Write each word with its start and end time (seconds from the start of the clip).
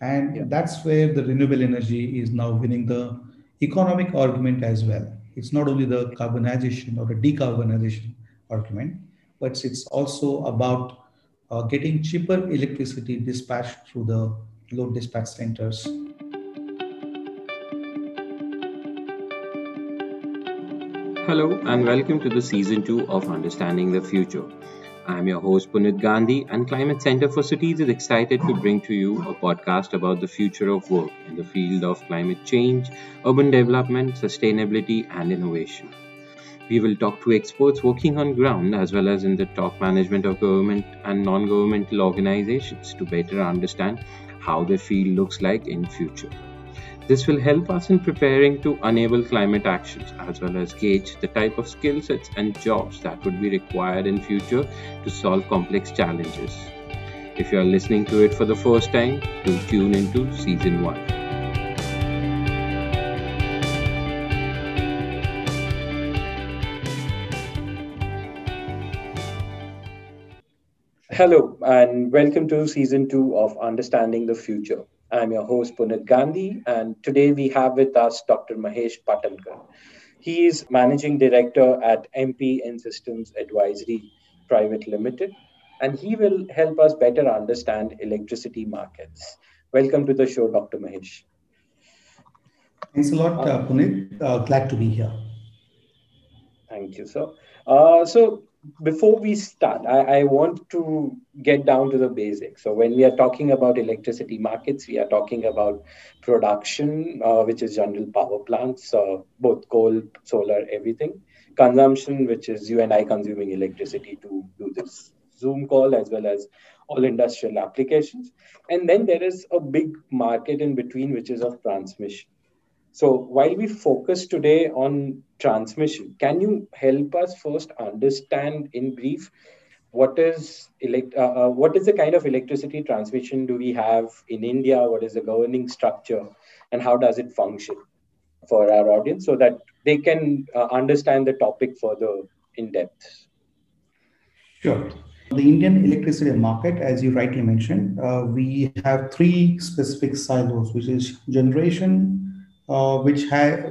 And 0.00 0.36
yeah. 0.36 0.42
that's 0.46 0.82
where 0.84 1.12
the 1.12 1.24
renewable 1.24 1.62
energy 1.62 2.20
is 2.20 2.30
now 2.30 2.52
winning 2.52 2.86
the 2.86 3.20
economic 3.60 4.14
argument 4.14 4.64
as 4.64 4.82
well. 4.82 5.12
It's 5.36 5.52
not 5.52 5.68
only 5.68 5.84
the 5.84 6.06
carbonization 6.12 6.96
or 6.98 7.04
the 7.04 7.14
decarbonization 7.14 8.14
argument, 8.48 8.96
but 9.40 9.62
it's 9.64 9.86
also 9.88 10.44
about 10.44 11.04
uh, 11.50 11.62
getting 11.62 12.02
cheaper 12.02 12.48
electricity 12.50 13.18
dispatched 13.18 13.88
through 13.88 14.04
the 14.04 14.34
load 14.74 14.94
dispatch 14.94 15.28
centers. 15.28 15.84
Hello, 21.26 21.60
and 21.66 21.84
welcome 21.84 22.18
to 22.20 22.28
the 22.28 22.40
season 22.40 22.82
2 22.82 23.06
of 23.08 23.30
Understanding 23.30 23.92
the 23.92 24.00
Future. 24.00 24.48
I'm 25.10 25.26
your 25.26 25.40
host 25.40 25.72
Punit 25.72 26.00
Gandhi, 26.00 26.46
and 26.48 26.68
Climate 26.68 27.02
Center 27.02 27.28
for 27.28 27.42
Cities 27.42 27.80
is 27.80 27.88
excited 27.88 28.40
to 28.42 28.54
bring 28.54 28.80
to 28.82 28.94
you 28.94 29.20
a 29.22 29.34
podcast 29.34 29.92
about 29.92 30.20
the 30.20 30.28
future 30.28 30.68
of 30.70 30.88
work 30.88 31.10
in 31.26 31.34
the 31.34 31.42
field 31.42 31.82
of 31.82 32.00
climate 32.06 32.44
change, 32.44 32.90
urban 33.26 33.50
development, 33.50 34.14
sustainability, 34.14 35.08
and 35.10 35.32
innovation. 35.32 35.92
We 36.68 36.78
will 36.78 36.94
talk 36.94 37.20
to 37.24 37.32
experts 37.32 37.82
working 37.82 38.18
on 38.18 38.34
ground 38.34 38.72
as 38.74 38.92
well 38.92 39.08
as 39.08 39.24
in 39.24 39.34
the 39.34 39.46
top 39.46 39.80
management 39.80 40.26
of 40.26 40.38
government 40.38 40.86
and 41.04 41.24
non-governmental 41.24 42.00
organizations 42.02 42.94
to 42.94 43.04
better 43.04 43.42
understand 43.42 44.04
how 44.38 44.62
the 44.62 44.78
field 44.78 45.16
looks 45.16 45.42
like 45.42 45.66
in 45.66 45.86
future. 45.86 46.30
This 47.10 47.26
will 47.26 47.40
help 47.40 47.70
us 47.70 47.90
in 47.90 47.98
preparing 47.98 48.62
to 48.62 48.78
enable 48.84 49.24
climate 49.24 49.66
actions 49.66 50.12
as 50.20 50.40
well 50.40 50.56
as 50.56 50.72
gauge 50.72 51.16
the 51.20 51.26
type 51.26 51.58
of 51.58 51.66
skill 51.66 52.00
sets 52.00 52.30
and 52.36 52.56
jobs 52.60 53.00
that 53.00 53.24
would 53.24 53.40
be 53.40 53.50
required 53.50 54.06
in 54.06 54.22
future 54.22 54.62
to 55.02 55.10
solve 55.10 55.48
complex 55.48 55.90
challenges. 55.90 56.56
If 57.36 57.50
you 57.50 57.58
are 57.58 57.64
listening 57.64 58.04
to 58.04 58.22
it 58.22 58.32
for 58.32 58.44
the 58.44 58.54
first 58.54 58.92
time, 58.92 59.20
do 59.44 59.58
tune 59.66 59.92
into 59.92 60.32
season 60.36 60.84
1. 60.84 60.94
Hello, 71.10 71.58
and 71.62 72.12
welcome 72.12 72.46
to 72.46 72.68
season 72.68 73.08
two 73.08 73.36
of 73.36 73.58
Understanding 73.58 74.26
the 74.26 74.36
Future. 74.36 74.84
I'm 75.12 75.32
your 75.32 75.44
host, 75.44 75.74
Punit 75.76 76.04
Gandhi, 76.04 76.62
and 76.68 76.94
today 77.02 77.32
we 77.32 77.48
have 77.48 77.74
with 77.74 77.96
us 77.96 78.22
Dr. 78.28 78.54
Mahesh 78.54 78.94
Patankar. 79.08 79.60
He 80.20 80.46
is 80.46 80.66
Managing 80.70 81.18
Director 81.18 81.82
at 81.82 82.06
MP 82.16 82.60
Ensystems 82.64 83.34
Advisory 83.36 84.04
Private 84.48 84.86
Limited, 84.86 85.32
and 85.80 85.98
he 85.98 86.14
will 86.14 86.46
help 86.54 86.78
us 86.78 86.94
better 86.94 87.28
understand 87.28 87.96
electricity 87.98 88.64
markets. 88.64 89.36
Welcome 89.72 90.06
to 90.06 90.14
the 90.14 90.28
show, 90.28 90.46
Dr. 90.46 90.78
Mahesh. 90.78 91.22
Thanks 92.94 93.10
a 93.10 93.16
lot, 93.16 93.48
uh, 93.48 93.66
Punit. 93.66 94.22
Uh, 94.22 94.38
glad 94.38 94.70
to 94.70 94.76
be 94.76 94.90
here. 94.90 95.12
Thank 96.68 96.98
you, 96.98 97.06
sir. 97.08 97.26
Uh, 97.66 98.04
so, 98.04 98.44
before 98.82 99.18
we 99.18 99.34
start, 99.34 99.86
I, 99.86 100.20
I, 100.20 100.24
want 100.24 100.68
to 100.70 101.16
get 101.42 101.64
down 101.64 101.90
to 101.90 101.98
the 101.98 102.08
basics. 102.08 102.62
So, 102.62 102.74
when 102.74 102.94
we 102.94 103.04
are 103.04 103.16
talking 103.16 103.52
about 103.52 103.78
electricity 103.78 104.38
markets, 104.38 104.86
we 104.86 104.98
are 104.98 105.08
talking 105.08 105.46
about 105.46 105.82
production, 106.20 107.22
uh, 107.24 107.42
which 107.44 107.62
is 107.62 107.76
general 107.76 108.06
power 108.12 108.38
plants, 108.40 108.92
uh, 108.92 109.18
both 109.38 109.68
coal, 109.68 110.02
solar, 110.24 110.66
everything. 110.70 111.20
Consumption, 111.56 112.26
which 112.26 112.48
is 112.48 112.68
you 112.68 112.80
and 112.80 112.92
I 112.92 113.04
consuming 113.04 113.50
electricity 113.50 114.18
to 114.22 114.44
do 114.58 114.72
this 114.74 115.12
Zoom 115.38 115.66
call, 115.66 115.94
as 115.94 116.10
well 116.10 116.26
as 116.26 116.46
all 116.88 117.04
industrial 117.04 117.58
applications. 117.58 118.30
And 118.68 118.88
then 118.88 119.06
there 119.06 119.22
is 119.22 119.46
a 119.50 119.60
big 119.60 119.96
market 120.10 120.60
in 120.60 120.74
between, 120.74 121.12
which 121.12 121.30
is 121.30 121.40
of 121.40 121.62
transmission. 121.62 122.28
So 122.92 123.12
while 123.12 123.54
we 123.54 123.66
focus 123.66 124.26
today 124.26 124.68
on 124.68 125.22
transmission, 125.38 126.16
can 126.18 126.40
you 126.40 126.68
help 126.74 127.14
us 127.14 127.38
first 127.38 127.70
understand 127.78 128.70
in 128.72 128.94
brief 128.94 129.30
what 129.92 130.18
is 130.18 130.68
elect 130.80 131.14
uh, 131.16 131.46
uh, 131.46 131.48
what 131.48 131.76
is 131.76 131.86
the 131.86 131.92
kind 131.92 132.14
of 132.14 132.26
electricity 132.26 132.82
transmission 132.82 133.46
do 133.46 133.56
we 133.56 133.72
have 133.72 134.08
in 134.28 134.44
India? 134.44 134.78
What 134.78 135.02
is 135.02 135.14
the 135.14 135.20
governing 135.20 135.68
structure, 135.68 136.28
and 136.70 136.80
how 136.80 136.96
does 136.96 137.18
it 137.18 137.32
function 137.32 137.76
for 138.48 138.72
our 138.72 138.88
audience 138.90 139.26
so 139.26 139.36
that 139.36 139.58
they 139.84 139.98
can 139.98 140.46
uh, 140.54 140.68
understand 140.70 141.26
the 141.26 141.32
topic 141.34 141.76
further 141.80 142.22
in 142.56 142.70
depth? 142.70 143.26
Sure. 144.60 144.90
The 145.30 145.42
Indian 145.42 145.84
electricity 145.84 146.32
market, 146.32 146.78
as 146.78 147.02
you 147.02 147.12
rightly 147.12 147.42
mentioned, 147.42 148.00
uh, 148.00 148.24
we 148.26 148.72
have 148.84 149.12
three 149.12 149.58
specific 149.58 150.16
silos, 150.16 150.74
which 150.74 150.88
is 150.88 151.18
generation, 151.28 152.29
uh, 152.70 152.98
which, 152.98 153.24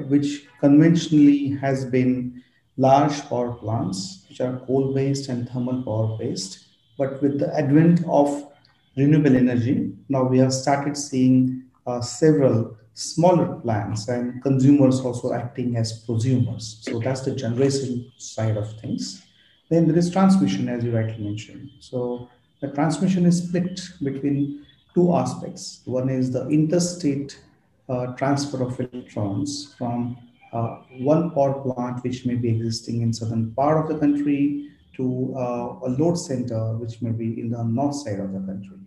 which 0.07 0.45
conventionally 0.59 1.49
has 1.51 1.85
been 1.85 2.43
large 2.75 3.21
power 3.29 3.53
plants, 3.53 4.25
which 4.27 4.41
are 4.41 4.59
coal 4.67 4.93
based 4.93 5.29
and 5.29 5.49
thermal 5.49 5.81
power 5.83 6.17
based. 6.17 6.65
But 6.97 7.21
with 7.21 7.39
the 7.39 7.55
advent 7.57 8.03
of 8.07 8.51
renewable 8.97 9.37
energy, 9.37 9.93
now 10.09 10.23
we 10.23 10.37
have 10.39 10.53
started 10.53 10.97
seeing 10.97 11.63
uh, 11.87 12.01
several 12.01 12.77
smaller 12.93 13.55
plants 13.61 14.09
and 14.09 14.43
consumers 14.43 14.99
also 14.99 15.31
acting 15.31 15.77
as 15.77 16.05
prosumers. 16.05 16.83
So 16.83 16.99
that's 16.99 17.21
the 17.21 17.33
generation 17.33 18.11
side 18.17 18.57
of 18.57 18.77
things. 18.81 19.23
Then 19.69 19.87
there 19.87 19.97
is 19.97 20.11
transmission, 20.11 20.67
as 20.67 20.83
you 20.83 20.93
rightly 20.93 21.23
mentioned. 21.23 21.69
So 21.79 22.27
the 22.59 22.67
transmission 22.67 23.25
is 23.25 23.43
split 23.47 23.79
between 24.03 24.65
two 24.93 25.15
aspects. 25.15 25.81
One 25.85 26.09
is 26.09 26.31
the 26.31 26.49
interstate 26.49 27.39
uh, 27.89 28.07
transfer 28.13 28.63
of 28.63 28.79
electrons 28.79 29.73
from 29.77 30.17
uh, 30.53 30.77
one 30.99 31.31
power 31.31 31.61
plant 31.61 32.03
which 32.03 32.25
may 32.25 32.35
be 32.35 32.49
existing 32.49 33.01
in 33.01 33.11
southern 33.13 33.51
part 33.51 33.77
of 33.77 33.87
the 33.87 33.99
country 33.99 34.69
to 34.95 35.33
uh, 35.37 35.87
a 35.87 35.89
load 35.97 36.15
center 36.15 36.75
which 36.77 37.01
may 37.01 37.11
be 37.11 37.39
in 37.39 37.49
the 37.49 37.63
north 37.63 37.95
side 37.95 38.19
of 38.19 38.33
the 38.33 38.39
country. 38.39 38.77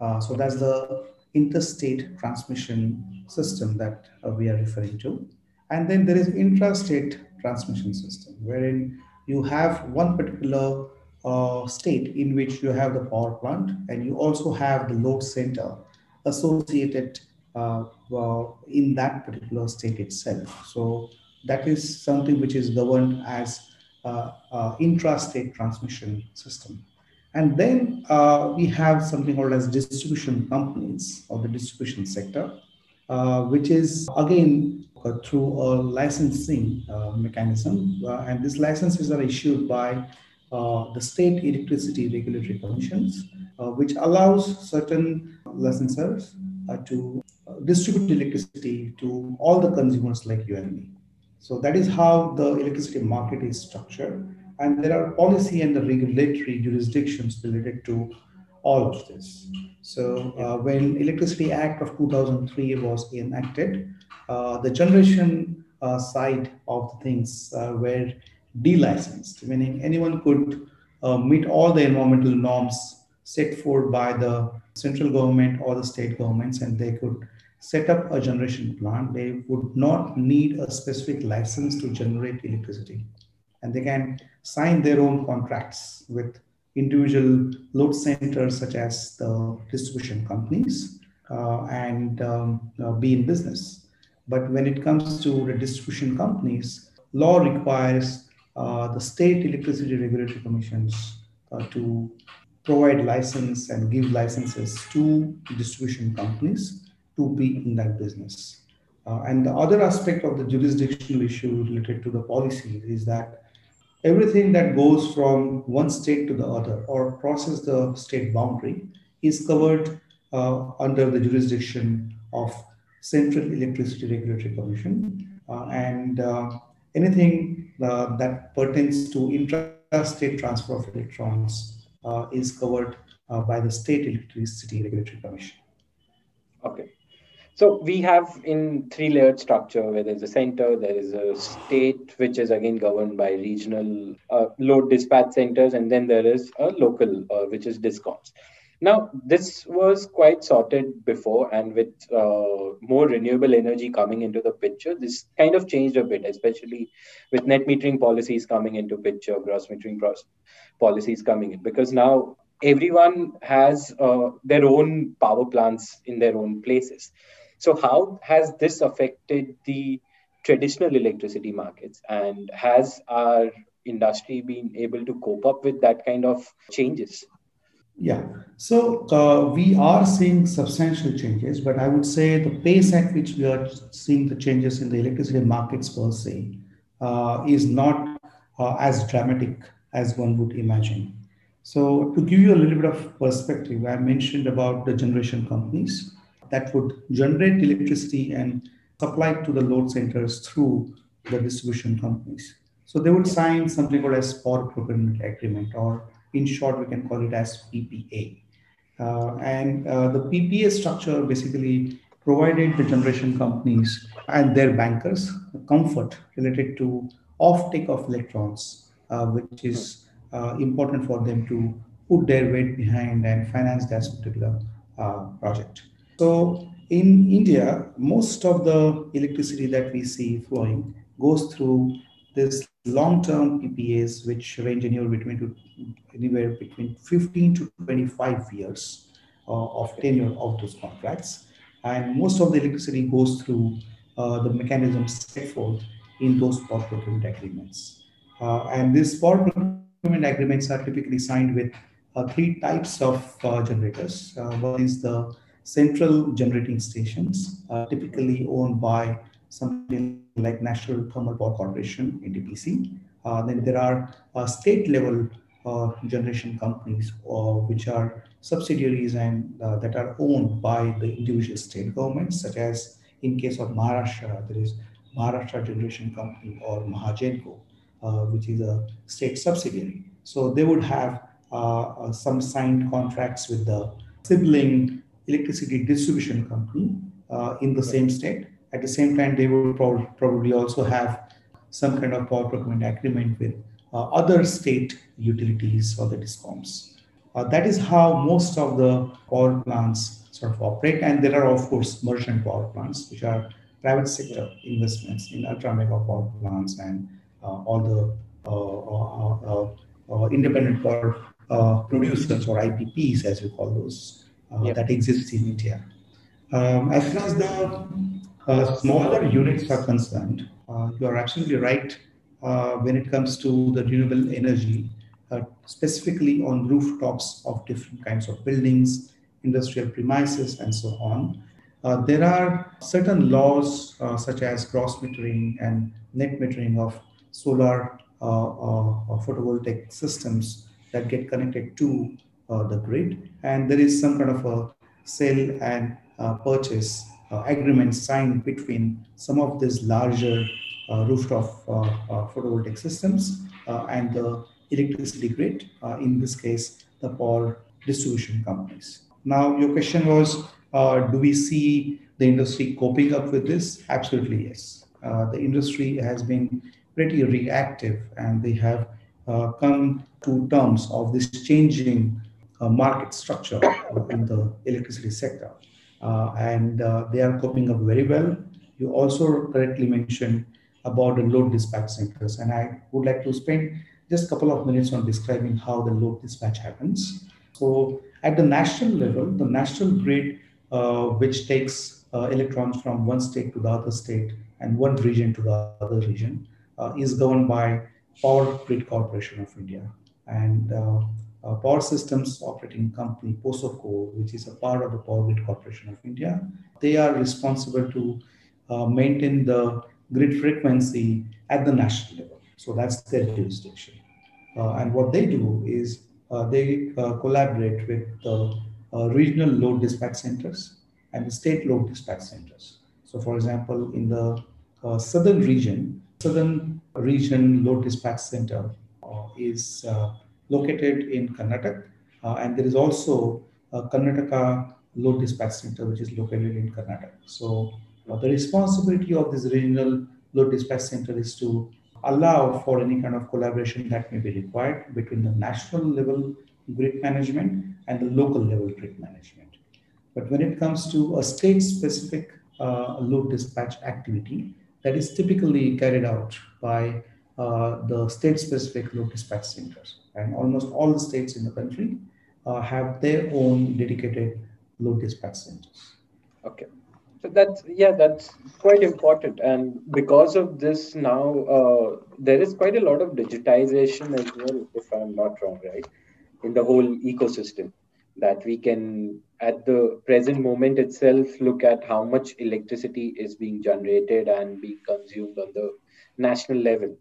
Uh, 0.00 0.20
so 0.20 0.34
that's 0.34 0.56
the 0.56 1.06
interstate 1.34 2.18
transmission 2.18 3.24
system 3.28 3.76
that 3.76 4.06
uh, 4.26 4.30
we 4.30 4.48
are 4.48 4.56
referring 4.56 4.98
to. 4.98 5.26
And 5.70 5.88
then 5.88 6.06
there 6.06 6.16
is 6.16 6.28
intrastate 6.28 7.18
transmission 7.40 7.94
system 7.94 8.34
wherein 8.40 9.00
you 9.26 9.42
have 9.42 9.84
one 9.90 10.16
particular 10.16 10.88
uh, 11.24 11.66
state 11.66 12.14
in 12.16 12.34
which 12.34 12.62
you 12.62 12.70
have 12.70 12.94
the 12.94 13.04
power 13.06 13.32
plant 13.32 13.70
and 13.88 14.04
you 14.04 14.16
also 14.16 14.52
have 14.52 14.88
the 14.88 14.94
load 14.94 15.22
center 15.22 15.76
associated 16.26 17.20
in 17.54 18.94
that 18.94 19.24
particular 19.24 19.68
state 19.68 20.00
itself. 20.00 20.66
So 20.66 21.10
that 21.46 21.68
is 21.68 22.02
something 22.02 22.40
which 22.40 22.54
is 22.54 22.70
governed 22.70 23.22
as 23.26 23.70
uh, 24.04 24.32
uh, 24.52 24.76
intrastate 24.76 25.54
transmission 25.54 26.22
system. 26.34 26.84
And 27.32 27.56
then 27.56 28.04
uh, 28.10 28.52
we 28.54 28.66
have 28.66 29.02
something 29.02 29.34
called 29.34 29.54
as 29.54 29.66
distribution 29.66 30.46
companies 30.50 31.24
or 31.30 31.38
the 31.38 31.48
distribution 31.48 32.04
sector, 32.04 32.52
uh, 33.08 33.44
which 33.44 33.70
is 33.70 34.06
again 34.14 34.86
uh, 35.02 35.14
through 35.24 35.46
a 35.46 35.80
licensing 35.80 36.84
mechanism. 37.16 38.02
and 38.28 38.44
these 38.44 38.58
licenses 38.58 39.10
are 39.10 39.22
issued 39.22 39.66
by 39.66 40.06
the 40.50 41.00
state 41.00 41.42
electricity 41.42 42.08
regulatory 42.08 42.58
commissions, 42.58 43.24
which 43.56 43.94
allows 43.96 44.70
certain 44.70 45.38
licensors 45.46 46.34
to 46.84 47.23
distribute 47.64 48.10
electricity 48.10 48.94
to 49.00 49.36
all 49.38 49.60
the 49.60 49.70
consumers 49.72 50.26
like 50.26 50.46
you 50.46 50.56
and 50.56 50.72
me. 50.72 50.88
So 51.38 51.58
that 51.60 51.76
is 51.76 51.88
how 51.88 52.32
the 52.36 52.56
electricity 52.56 53.00
market 53.00 53.42
is 53.42 53.60
structured. 53.60 54.34
And 54.58 54.82
there 54.82 54.98
are 54.98 55.12
policy 55.12 55.62
and 55.62 55.74
the 55.74 55.82
regulatory 55.82 56.60
jurisdictions 56.60 57.40
related 57.44 57.84
to 57.86 58.14
all 58.62 58.88
of 58.88 59.06
this. 59.08 59.48
So 59.82 60.32
uh, 60.38 60.56
when 60.62 60.96
Electricity 60.96 61.52
Act 61.52 61.82
of 61.82 61.96
2003 61.98 62.76
was 62.76 63.12
enacted, 63.12 63.94
uh, 64.28 64.58
the 64.58 64.70
generation 64.70 65.64
uh, 65.82 65.98
side 65.98 66.50
of 66.66 66.90
things 67.02 67.52
uh, 67.54 67.74
were 67.76 68.12
delicensed, 68.62 69.42
meaning 69.42 69.82
anyone 69.82 70.22
could 70.22 70.66
uh, 71.02 71.18
meet 71.18 71.44
all 71.44 71.72
the 71.72 71.84
environmental 71.84 72.34
norms 72.34 73.02
set 73.24 73.58
forth 73.58 73.90
by 73.92 74.12
the 74.12 74.50
central 74.72 75.10
government 75.10 75.60
or 75.62 75.74
the 75.74 75.84
state 75.84 76.16
governments, 76.16 76.62
and 76.62 76.78
they 76.78 76.92
could 76.92 77.28
set 77.64 77.88
up 77.88 78.12
a 78.12 78.20
generation 78.20 78.76
plant, 78.78 79.14
they 79.14 79.42
would 79.48 79.74
not 79.74 80.18
need 80.18 80.58
a 80.58 80.70
specific 80.70 81.24
license 81.24 81.80
to 81.80 81.88
generate 81.88 82.44
electricity. 82.44 83.06
And 83.62 83.72
they 83.72 83.80
can 83.80 84.18
sign 84.42 84.82
their 84.82 85.00
own 85.00 85.24
contracts 85.24 86.04
with 86.10 86.40
individual 86.76 87.52
load 87.72 87.94
centers, 87.94 88.58
such 88.58 88.74
as 88.74 89.16
the 89.16 89.58
distribution 89.70 90.26
companies, 90.26 91.00
uh, 91.30 91.64
and 91.64 92.20
um, 92.20 92.70
uh, 92.84 92.92
be 92.92 93.14
in 93.14 93.24
business. 93.24 93.86
But 94.28 94.50
when 94.50 94.66
it 94.66 94.84
comes 94.84 95.22
to 95.22 95.46
the 95.46 95.54
distribution 95.54 96.18
companies, 96.18 96.90
law 97.14 97.38
requires 97.38 98.28
uh, 98.56 98.88
the 98.88 99.00
state 99.00 99.46
electricity 99.46 99.96
regulatory 99.96 100.40
commissions 100.40 101.20
uh, 101.50 101.66
to 101.68 102.12
provide 102.62 103.06
license 103.06 103.70
and 103.70 103.90
give 103.90 104.04
licenses 104.12 104.78
to 104.92 105.34
distribution 105.56 106.14
companies 106.14 106.83
to 107.16 107.34
be 107.36 107.56
in 107.56 107.76
that 107.76 107.98
business. 107.98 108.60
Uh, 109.06 109.22
and 109.22 109.44
the 109.44 109.52
other 109.52 109.82
aspect 109.82 110.24
of 110.24 110.38
the 110.38 110.44
jurisdictional 110.44 111.22
issue 111.22 111.64
related 111.68 112.02
to 112.02 112.10
the 112.10 112.22
policy 112.22 112.82
is 112.86 113.04
that 113.04 113.42
everything 114.02 114.52
that 114.52 114.74
goes 114.74 115.14
from 115.14 115.62
one 115.70 115.90
state 115.90 116.26
to 116.26 116.34
the 116.34 116.46
other 116.46 116.84
or 116.88 117.18
crosses 117.18 117.62
the 117.62 117.94
state 117.94 118.32
boundary 118.32 118.86
is 119.22 119.46
covered 119.46 120.00
uh, 120.32 120.70
under 120.80 121.10
the 121.10 121.20
jurisdiction 121.20 122.14
of 122.32 122.52
Central 123.00 123.52
Electricity 123.52 124.06
Regulatory 124.10 124.54
Commission. 124.54 125.40
Uh, 125.48 125.66
and 125.66 126.20
uh, 126.20 126.50
anything 126.94 127.72
uh, 127.82 128.16
that 128.16 128.54
pertains 128.54 129.10
to 129.10 129.30
intra-state 129.30 130.38
transfer 130.38 130.76
of 130.76 130.88
electrons 130.94 131.86
uh, 132.04 132.26
is 132.32 132.50
covered 132.52 132.96
by 133.48 133.58
the 133.58 133.70
State 133.70 134.06
Electricity 134.06 134.82
Regulatory 134.82 135.20
Commission. 135.20 135.56
Okay. 136.64 136.93
So 137.56 137.78
we 137.80 138.00
have 138.00 138.40
in 138.42 138.90
three 138.90 139.10
layered 139.10 139.38
structure 139.38 139.82
where 139.82 140.02
there's 140.02 140.24
a 140.24 140.26
center, 140.26 140.76
there 140.76 140.96
is 140.96 141.12
a 141.12 141.36
state 141.36 142.12
which 142.16 142.36
is 142.38 142.50
again 142.50 142.78
governed 142.78 143.16
by 143.16 143.30
regional 143.30 144.16
uh, 144.28 144.46
load 144.58 144.90
dispatch 144.90 145.34
centers, 145.34 145.72
and 145.72 145.90
then 145.90 146.08
there 146.08 146.26
is 146.26 146.50
a 146.58 146.66
local 146.66 147.24
uh, 147.30 147.44
which 147.46 147.66
is 147.66 147.78
discoms. 147.78 148.32
Now 148.80 149.10
this 149.24 149.64
was 149.66 150.06
quite 150.06 150.42
sorted 150.42 151.04
before, 151.04 151.54
and 151.54 151.74
with 151.74 151.94
uh, 152.12 152.74
more 152.80 153.06
renewable 153.06 153.54
energy 153.54 153.88
coming 153.88 154.22
into 154.22 154.40
the 154.40 154.50
picture, 154.50 154.96
this 154.96 155.26
kind 155.38 155.54
of 155.54 155.68
changed 155.68 155.96
a 155.96 156.02
bit, 156.02 156.24
especially 156.24 156.90
with 157.30 157.44
net 157.44 157.68
metering 157.68 158.00
policies 158.00 158.46
coming 158.46 158.74
into 158.74 158.96
picture, 158.96 159.38
gross 159.38 159.68
metering 159.68 160.00
policies 160.80 161.22
coming 161.22 161.52
in, 161.52 161.62
because 161.62 161.92
now 161.92 162.36
everyone 162.64 163.34
has 163.42 163.94
uh, 164.00 164.30
their 164.42 164.64
own 164.64 165.14
power 165.20 165.46
plants 165.46 166.00
in 166.04 166.18
their 166.18 166.36
own 166.36 166.60
places 166.60 167.12
so, 167.64 167.74
how 167.74 168.20
has 168.22 168.52
this 168.60 168.82
affected 168.82 169.56
the 169.64 169.98
traditional 170.44 170.94
electricity 170.94 171.50
markets, 171.50 172.02
and 172.06 172.50
has 172.52 173.00
our 173.08 173.50
industry 173.86 174.42
been 174.42 174.74
able 174.76 175.02
to 175.06 175.18
cope 175.20 175.46
up 175.46 175.64
with 175.64 175.80
that 175.80 176.04
kind 176.04 176.26
of 176.26 176.46
changes? 176.70 177.24
Yeah, 177.98 178.22
so 178.58 179.06
uh, 179.08 179.54
we 179.54 179.76
are 179.76 180.04
seeing 180.04 180.46
substantial 180.46 181.16
changes, 181.16 181.58
but 181.58 181.78
I 181.78 181.88
would 181.88 182.04
say 182.04 182.38
the 182.38 182.50
pace 182.60 182.92
at 182.92 183.14
which 183.14 183.32
we 183.38 183.46
are 183.46 183.66
seeing 183.92 184.28
the 184.28 184.36
changes 184.36 184.82
in 184.82 184.90
the 184.90 184.98
electricity 184.98 185.40
markets 185.40 185.88
per 185.88 186.12
se 186.12 186.58
uh, 187.00 187.44
is 187.48 187.64
not 187.64 188.20
uh, 188.58 188.76
as 188.78 189.06
dramatic 189.10 189.56
as 189.94 190.18
one 190.18 190.36
would 190.36 190.52
imagine. 190.52 191.16
So, 191.62 192.10
to 192.10 192.20
give 192.20 192.40
you 192.40 192.52
a 192.52 192.60
little 192.62 192.82
bit 192.82 192.90
of 192.92 193.18
perspective, 193.18 193.86
I 193.86 193.96
mentioned 193.96 194.46
about 194.46 194.84
the 194.84 194.92
generation 194.92 195.46
companies 195.46 196.13
that 196.54 196.74
would 196.74 196.90
generate 197.10 197.62
electricity 197.62 198.24
and 198.32 198.70
supply 199.00 199.30
it 199.30 199.44
to 199.46 199.52
the 199.52 199.64
load 199.70 199.90
centers 199.90 200.46
through 200.46 200.94
the 201.30 201.38
distribution 201.46 201.98
companies. 201.98 202.54
So 202.86 203.00
they 203.00 203.10
would 203.10 203.26
sign 203.26 203.68
something 203.68 204.00
called 204.02 204.14
as 204.14 204.34
power 204.44 204.66
procurement 204.66 205.22
agreement, 205.30 205.74
or 205.74 206.04
in 206.32 206.46
short, 206.46 206.78
we 206.78 206.86
can 206.86 207.08
call 207.08 207.26
it 207.26 207.34
as 207.42 207.64
PPA. 207.72 208.40
Uh, 209.00 209.36
and 209.56 209.88
uh, 209.88 210.08
the 210.08 210.20
PPA 210.30 210.70
structure 210.70 211.22
basically 211.22 211.98
provided 212.24 212.76
the 212.76 212.84
generation 212.84 213.36
companies 213.36 214.06
and 214.28 214.56
their 214.56 214.72
bankers 214.72 215.32
comfort 215.68 216.16
related 216.36 216.76
to 216.78 217.08
offtake 217.40 217.88
of 217.88 218.08
electrons, 218.08 218.92
uh, 219.10 219.26
which 219.26 219.64
is 219.64 220.06
uh, 220.32 220.56
important 220.60 221.04
for 221.06 221.18
them 221.20 221.46
to 221.48 221.74
put 222.08 222.26
their 222.26 222.52
weight 222.52 222.76
behind 222.76 223.26
and 223.26 223.50
finance 223.50 223.86
that 223.86 224.04
particular 224.16 224.60
uh, 224.98 225.26
project. 225.40 225.82
So 226.18 226.70
in 226.90 227.30
India, 227.30 227.86
most 227.96 228.44
of 228.44 228.64
the 228.64 229.10
electricity 229.14 229.66
that 229.66 229.92
we 229.92 230.04
see 230.04 230.38
flowing 230.40 230.94
goes 231.20 231.54
through 231.54 231.96
this 232.34 232.66
long-term 232.84 233.60
PPAs, 233.60 234.26
which 234.26 234.58
range 234.58 234.84
anywhere 234.84 235.08
between 235.08 235.38
to, 235.38 235.56
anywhere 236.14 236.50
between 236.50 236.94
15 236.96 237.54
to 237.54 237.72
25 237.84 238.52
years 238.52 239.08
uh, 239.48 239.66
of 239.66 239.96
tenure 239.98 240.34
of 240.38 240.60
those 240.60 240.76
contracts, 240.80 241.46
and 241.84 242.16
most 242.16 242.40
of 242.40 242.52
the 242.52 242.60
electricity 242.60 243.02
goes 243.02 243.42
through 243.42 243.78
uh, 244.18 244.42
the 244.42 244.50
mechanisms 244.50 245.26
set 245.26 245.48
forth 245.48 245.82
in 246.20 246.38
those 246.38 246.60
power 246.60 246.82
procurement 246.82 247.24
agreements. 247.24 248.04
Uh, 248.40 248.64
and 248.66 248.94
these 248.94 249.18
power 249.20 249.38
procurement 249.38 250.24
agreements 250.24 250.70
are 250.70 250.84
typically 250.84 251.18
signed 251.18 251.54
with 251.54 251.72
uh, 252.16 252.26
three 252.28 252.60
types 252.60 253.00
of 253.02 253.36
uh, 253.44 253.62
generators. 253.62 254.36
Uh, 254.38 254.52
one 254.56 254.82
is 254.82 255.02
the 255.02 255.34
central 255.64 256.32
generating 256.32 256.78
stations, 256.78 257.62
uh, 257.70 257.86
typically 257.86 258.46
owned 258.48 258.80
by 258.80 259.18
something 259.48 260.22
like 260.36 260.62
National 260.62 261.10
Thermal 261.10 261.36
Power 261.36 261.56
Corporation, 261.56 262.20
NTPC. 262.24 262.98
Uh, 263.24 263.42
then 263.42 263.64
there 263.64 263.78
are 263.78 264.14
uh, 264.34 264.46
state 264.46 264.88
level 264.88 265.28
uh, 265.64 265.92
generation 266.06 266.58
companies, 266.58 267.12
uh, 267.28 267.54
which 267.68 267.88
are 267.88 268.22
subsidiaries 268.42 269.14
and 269.14 269.58
uh, 269.62 269.76
that 269.76 269.96
are 269.96 270.14
owned 270.18 270.60
by 270.60 270.94
the 271.00 271.16
individual 271.16 271.56
state 271.56 271.94
governments, 271.94 272.42
such 272.42 272.56
as 272.56 272.98
in 273.22 273.38
case 273.38 273.58
of 273.58 273.70
Maharashtra, 273.70 274.46
there 274.46 274.62
is 274.62 274.74
Maharashtra 275.16 275.64
Generation 275.64 276.14
Company 276.14 276.60
or 276.62 276.82
Mahagenco, 276.82 277.56
which 278.30 278.48
is 278.48 278.60
a 278.60 278.86
state 279.06 279.38
subsidiary. 279.38 280.04
So 280.24 280.50
they 280.50 280.64
would 280.64 280.84
have 280.84 281.22
some 282.12 282.42
signed 282.42 282.90
contracts 282.90 283.48
with 283.48 283.64
the 283.64 283.94
sibling 284.24 285.03
electricity 285.26 285.84
distribution 285.84 286.48
company 286.48 286.90
uh, 287.30 287.56
in 287.60 287.74
the 287.74 287.82
same 287.82 288.10
state. 288.10 288.46
At 288.72 288.82
the 288.82 288.88
same 288.88 289.16
time, 289.16 289.36
they 289.36 289.46
will 289.46 289.72
pro- 289.74 290.06
probably 290.16 290.52
also 290.52 290.84
have 290.84 291.32
some 291.70 292.00
kind 292.00 292.12
of 292.14 292.28
power 292.28 292.48
procurement 292.48 292.84
agreement 292.84 293.38
with 293.38 293.54
uh, 293.92 294.04
other 294.10 294.44
state 294.44 294.98
utilities 295.18 295.98
or 295.98 296.08
the 296.08 296.16
discoms. 296.16 296.94
Uh, 297.34 297.44
that 297.44 297.66
is 297.66 297.78
how 297.78 298.14
most 298.14 298.58
of 298.58 298.76
the 298.76 299.10
power 299.28 299.60
plants 299.62 300.24
sort 300.30 300.52
of 300.52 300.62
operate. 300.62 301.02
And 301.02 301.22
there 301.22 301.34
are, 301.34 301.46
of 301.46 301.62
course, 301.68 302.02
merchant 302.02 302.44
power 302.44 302.68
plants, 302.68 303.10
which 303.10 303.22
are 303.22 303.50
private 303.82 304.08
sector 304.08 304.50
investments 304.64 305.32
in 305.32 305.46
ultra 305.46 305.74
mega 305.74 305.98
power 305.98 306.30
plants 306.40 306.78
and 306.78 307.08
uh, 307.42 307.62
all 307.68 307.80
the 307.80 308.16
uh, 308.50 309.66
uh, 310.12 310.26
independent 310.28 310.82
power 310.82 311.16
producers 311.88 312.48
or 312.48 312.58
IPPs, 312.58 313.24
as 313.24 313.42
we 313.42 313.50
call 313.50 313.70
those 313.70 314.24
yep. 314.62 314.76
that 314.76 314.90
exists 314.90 315.32
in 315.32 315.44
India. 315.44 315.84
Um, 316.52 316.92
as 316.92 317.12
far 317.12 317.26
as 317.26 317.34
the 317.34 317.88
uh, 318.46 318.76
smaller 318.76 319.24
units 319.26 319.70
are 319.70 319.82
concerned, 319.82 320.48
uh, 320.68 320.90
you 320.98 321.06
are 321.06 321.16
absolutely 321.16 321.56
right 321.56 321.98
when 322.40 322.96
it 322.96 323.10
comes 323.10 323.38
to 323.38 323.72
the 323.72 323.82
renewable 323.84 324.34
energy, 324.34 324.90
specifically 325.66 326.42
on 326.42 326.68
rooftops 326.68 327.42
of 327.46 327.64
different 327.66 328.04
kinds 328.04 328.28
of 328.28 328.44
buildings, 328.44 329.12
industrial 329.42 329.88
premises, 329.88 330.60
and 330.60 330.74
so 330.74 330.88
on. 331.00 331.42
Uh, 331.84 332.00
there 332.00 332.24
are 332.24 332.74
certain 332.80 333.30
laws 333.30 333.94
uh, 334.00 334.16
such 334.16 334.40
as 334.40 334.64
gross 334.64 334.96
metering 334.96 335.56
and 335.60 335.92
net 336.14 336.40
metering 336.40 336.78
of 336.78 336.98
solar 337.30 337.98
uh, 338.22 339.18
photovoltaic 339.26 339.92
systems 339.92 340.66
that 340.92 341.08
get 341.08 341.28
connected 341.28 341.76
to 341.76 342.16
uh, 342.16 342.23
the 342.48 342.80
grid, 342.84 343.30
and 343.42 343.70
there 343.70 343.80
is 343.80 344.00
some 344.00 344.18
kind 344.18 344.30
of 344.30 344.44
a 344.44 344.70
sale 345.04 345.58
and 345.62 345.96
uh, 346.18 346.34
purchase 346.34 347.04
uh, 347.30 347.42
agreement 347.46 347.94
signed 347.94 348.44
between 348.44 349.04
some 349.16 349.40
of 349.40 349.60
these 349.60 349.82
larger 349.82 350.46
rooftop 351.08 351.64
photovoltaic 352.34 352.78
systems 352.78 353.42
and 353.66 354.12
the 354.12 354.44
electricity 354.70 355.28
grid, 355.28 355.70
in 356.00 356.20
this 356.20 356.36
case, 356.36 356.84
the 357.00 357.08
power 357.08 357.58
distribution 357.86 358.42
companies. 358.44 359.04
Now, 359.24 359.56
your 359.56 359.72
question 359.72 360.06
was, 360.06 360.44
uh, 360.72 361.00
do 361.00 361.18
we 361.18 361.32
see 361.32 362.00
the 362.18 362.26
industry 362.26 362.76
coping 362.78 363.14
up 363.14 363.32
with 363.32 363.46
this? 363.46 363.82
Absolutely, 363.88 364.48
yes. 364.48 364.84
Uh, 365.02 365.30
the 365.30 365.38
industry 365.38 365.96
has 365.96 366.22
been 366.22 366.62
pretty 366.94 367.24
reactive 367.24 368.00
and 368.16 368.42
they 368.42 368.52
have 368.52 368.88
uh, 369.26 369.52
come 369.52 370.04
to 370.22 370.46
terms 370.48 370.88
of 370.90 371.12
this 371.12 371.30
changing 371.44 372.20
uh, 372.20 372.23
market 372.68 373.14
structure 373.14 373.60
in 374.10 374.26
the 374.26 374.52
electricity 374.64 375.10
sector. 375.10 375.50
Uh, 376.02 376.34
and 376.38 376.82
uh, 376.82 377.06
they 377.12 377.20
are 377.20 377.38
coping 377.40 377.70
up 377.70 377.78
very 377.80 378.06
well. 378.06 378.36
You 378.78 378.92
also 378.92 379.46
correctly 379.46 379.86
mentioned 379.86 380.44
about 380.84 381.16
the 381.16 381.22
load 381.22 381.52
dispatch 381.52 381.90
centers, 381.90 382.38
and 382.38 382.52
I 382.52 382.80
would 382.92 383.06
like 383.06 383.24
to 383.24 383.32
spend 383.32 383.80
just 384.10 384.26
a 384.26 384.28
couple 384.28 384.52
of 384.52 384.66
minutes 384.66 384.92
on 384.92 385.06
describing 385.06 385.56
how 385.56 385.80
the 385.80 385.92
load 385.92 386.20
dispatch 386.20 386.58
happens. 386.58 387.24
So, 387.52 388.02
at 388.22 388.36
the 388.36 388.42
national 388.42 388.92
level, 388.92 389.26
the 389.30 389.46
national 389.46 389.92
grid, 389.92 390.40
uh, 390.70 391.06
which 391.06 391.48
takes 391.48 392.04
uh, 392.12 392.28
electrons 392.30 392.82
from 392.82 393.06
one 393.06 393.20
state 393.20 393.54
to 393.54 393.60
the 393.60 393.68
other 393.68 393.90
state 393.90 394.32
and 394.60 394.76
one 394.76 394.96
region 394.96 395.32
to 395.34 395.42
the 395.42 395.70
other 395.80 396.00
region, 396.00 396.46
uh, 396.78 396.92
is 396.98 397.14
governed 397.14 397.48
by 397.48 397.80
Power 398.20 398.58
Grid 398.66 398.88
Corporation 398.88 399.40
of 399.40 399.56
India. 399.56 399.82
And 400.26 400.72
uh, 401.44 401.54
Power 401.56 401.80
Systems 401.80 402.40
Operating 402.42 402.90
Company, 402.92 403.36
POSOCO, 403.44 404.14
which 404.14 404.34
is 404.34 404.48
a 404.48 404.54
part 404.54 404.82
of 404.84 404.92
the 404.92 404.98
Power 404.98 405.24
Grid 405.24 405.44
Corporation 405.44 405.90
of 405.90 405.98
India. 406.04 406.40
They 406.80 406.96
are 406.96 407.12
responsible 407.14 407.90
to 407.92 408.18
uh, 408.70 408.86
maintain 408.86 409.44
the 409.44 409.82
grid 410.12 410.40
frequency 410.40 411.24
at 411.50 411.64
the 411.64 411.72
national 411.72 412.24
level. 412.24 412.40
So 412.56 412.72
that's 412.72 413.02
their 413.02 413.24
jurisdiction. 413.24 413.94
Uh, 414.56 414.74
and 414.74 414.94
what 414.94 415.12
they 415.12 415.26
do 415.26 415.62
is 415.66 416.02
uh, 416.30 416.44
they 416.48 416.92
uh, 416.96 417.14
collaborate 417.14 417.86
with 417.88 418.22
the 418.22 418.54
uh, 418.92 419.08
regional 419.08 419.50
load 419.50 419.80
dispatch 419.80 420.16
centers 420.16 420.76
and 421.12 421.26
the 421.26 421.30
state 421.30 421.66
load 421.66 421.88
dispatch 421.88 422.22
centers. 422.22 422.78
So, 423.04 423.20
for 423.20 423.36
example, 423.36 423.92
in 423.92 424.08
the 424.08 424.42
southern 424.98 425.40
region, 425.40 426.02
southern 426.20 426.80
region 426.94 427.64
load 427.64 427.84
dispatch 427.84 428.20
center 428.20 428.70
is 429.38 429.84
located 430.48 431.08
in 431.08 431.34
Karnataka, 431.34 431.84
and 432.22 432.56
there 432.56 432.66
is 432.66 432.74
also 432.74 433.42
a 433.72 433.82
Karnataka 433.82 434.74
load 434.96 435.20
dispatch 435.20 435.52
center 435.52 435.84
which 435.86 436.00
is 436.00 436.12
located 436.12 436.56
in 436.56 436.72
Karnataka. 436.72 437.10
So, 437.26 437.72
the 438.06 438.28
responsibility 438.28 439.14
of 439.14 439.32
this 439.32 439.44
regional 439.46 440.06
load 440.34 440.50
dispatch 440.50 440.82
center 440.82 441.18
is 441.18 441.36
to 441.36 441.70
allow 442.04 442.58
for 442.60 442.80
any 442.80 443.00
kind 443.00 443.14
of 443.14 443.30
collaboration 443.30 443.88
that 443.88 444.12
may 444.12 444.18
be 444.18 444.30
required 444.30 444.94
between 444.94 445.22
the 445.22 445.30
national 445.30 445.82
level 445.82 446.34
grid 446.76 447.02
management 447.02 447.64
and 447.88 448.00
the 448.00 448.10
local 448.22 448.42
level 448.42 448.68
grid 448.68 448.98
management. 448.98 449.48
But 450.14 450.30
when 450.30 450.40
it 450.42 450.58
comes 450.58 450.90
to 450.92 451.18
a 451.18 451.22
state 451.22 451.60
specific 451.60 452.32
uh, 452.60 452.98
load 453.00 453.30
dispatch 453.30 453.82
activity, 453.82 454.54
that 454.82 454.94
is 454.96 455.14
typically 455.14 455.76
carried 455.78 456.04
out 456.04 456.38
by 456.60 457.02
uh, 457.38 457.86
the 457.86 458.08
state 458.08 458.38
specific 458.38 458.94
load 458.94 459.10
dispatch 459.10 459.44
centers. 459.44 460.00
And 460.14 460.34
almost 460.34 460.68
all 460.68 460.92
the 460.92 461.00
states 461.00 461.36
in 461.36 461.44
the 461.44 461.50
country 461.50 461.98
uh, 462.46 462.60
have 462.60 463.00
their 463.00 463.28
own 463.32 463.76
dedicated 463.76 464.38
load 464.78 465.00
dispatch 465.00 465.36
centers. 465.36 465.96
Okay. 466.44 466.66
So 467.22 467.30
that's 467.30 467.62
yeah, 467.66 467.92
that's 467.92 468.34
quite 468.58 468.82
important, 468.82 469.40
and 469.40 469.80
because 469.92 470.36
of 470.36 470.60
this, 470.60 470.94
now 470.94 471.38
uh, 471.44 471.96
there 472.18 472.42
is 472.42 472.52
quite 472.52 472.76
a 472.76 472.80
lot 472.80 473.00
of 473.00 473.12
digitization 473.12 474.12
as 474.18 474.30
well, 474.36 474.66
if 474.74 474.92
I'm 474.92 475.14
not 475.14 475.40
wrong, 475.40 475.58
right, 475.64 475.86
in 476.42 476.52
the 476.52 476.62
whole 476.62 476.84
ecosystem. 476.84 477.72
That 478.18 478.44
we 478.44 478.58
can, 478.58 479.20
at 479.40 479.64
the 479.64 480.02
present 480.04 480.40
moment 480.40 480.78
itself, 480.78 481.40
look 481.40 481.64
at 481.64 481.82
how 481.82 482.04
much 482.04 482.34
electricity 482.38 483.14
is 483.16 483.34
being 483.36 483.62
generated 483.62 484.28
and 484.28 484.60
being 484.60 484.80
consumed 484.86 485.38
on 485.38 485.52
the 485.54 485.72
national 486.18 486.58
level. 486.58 486.94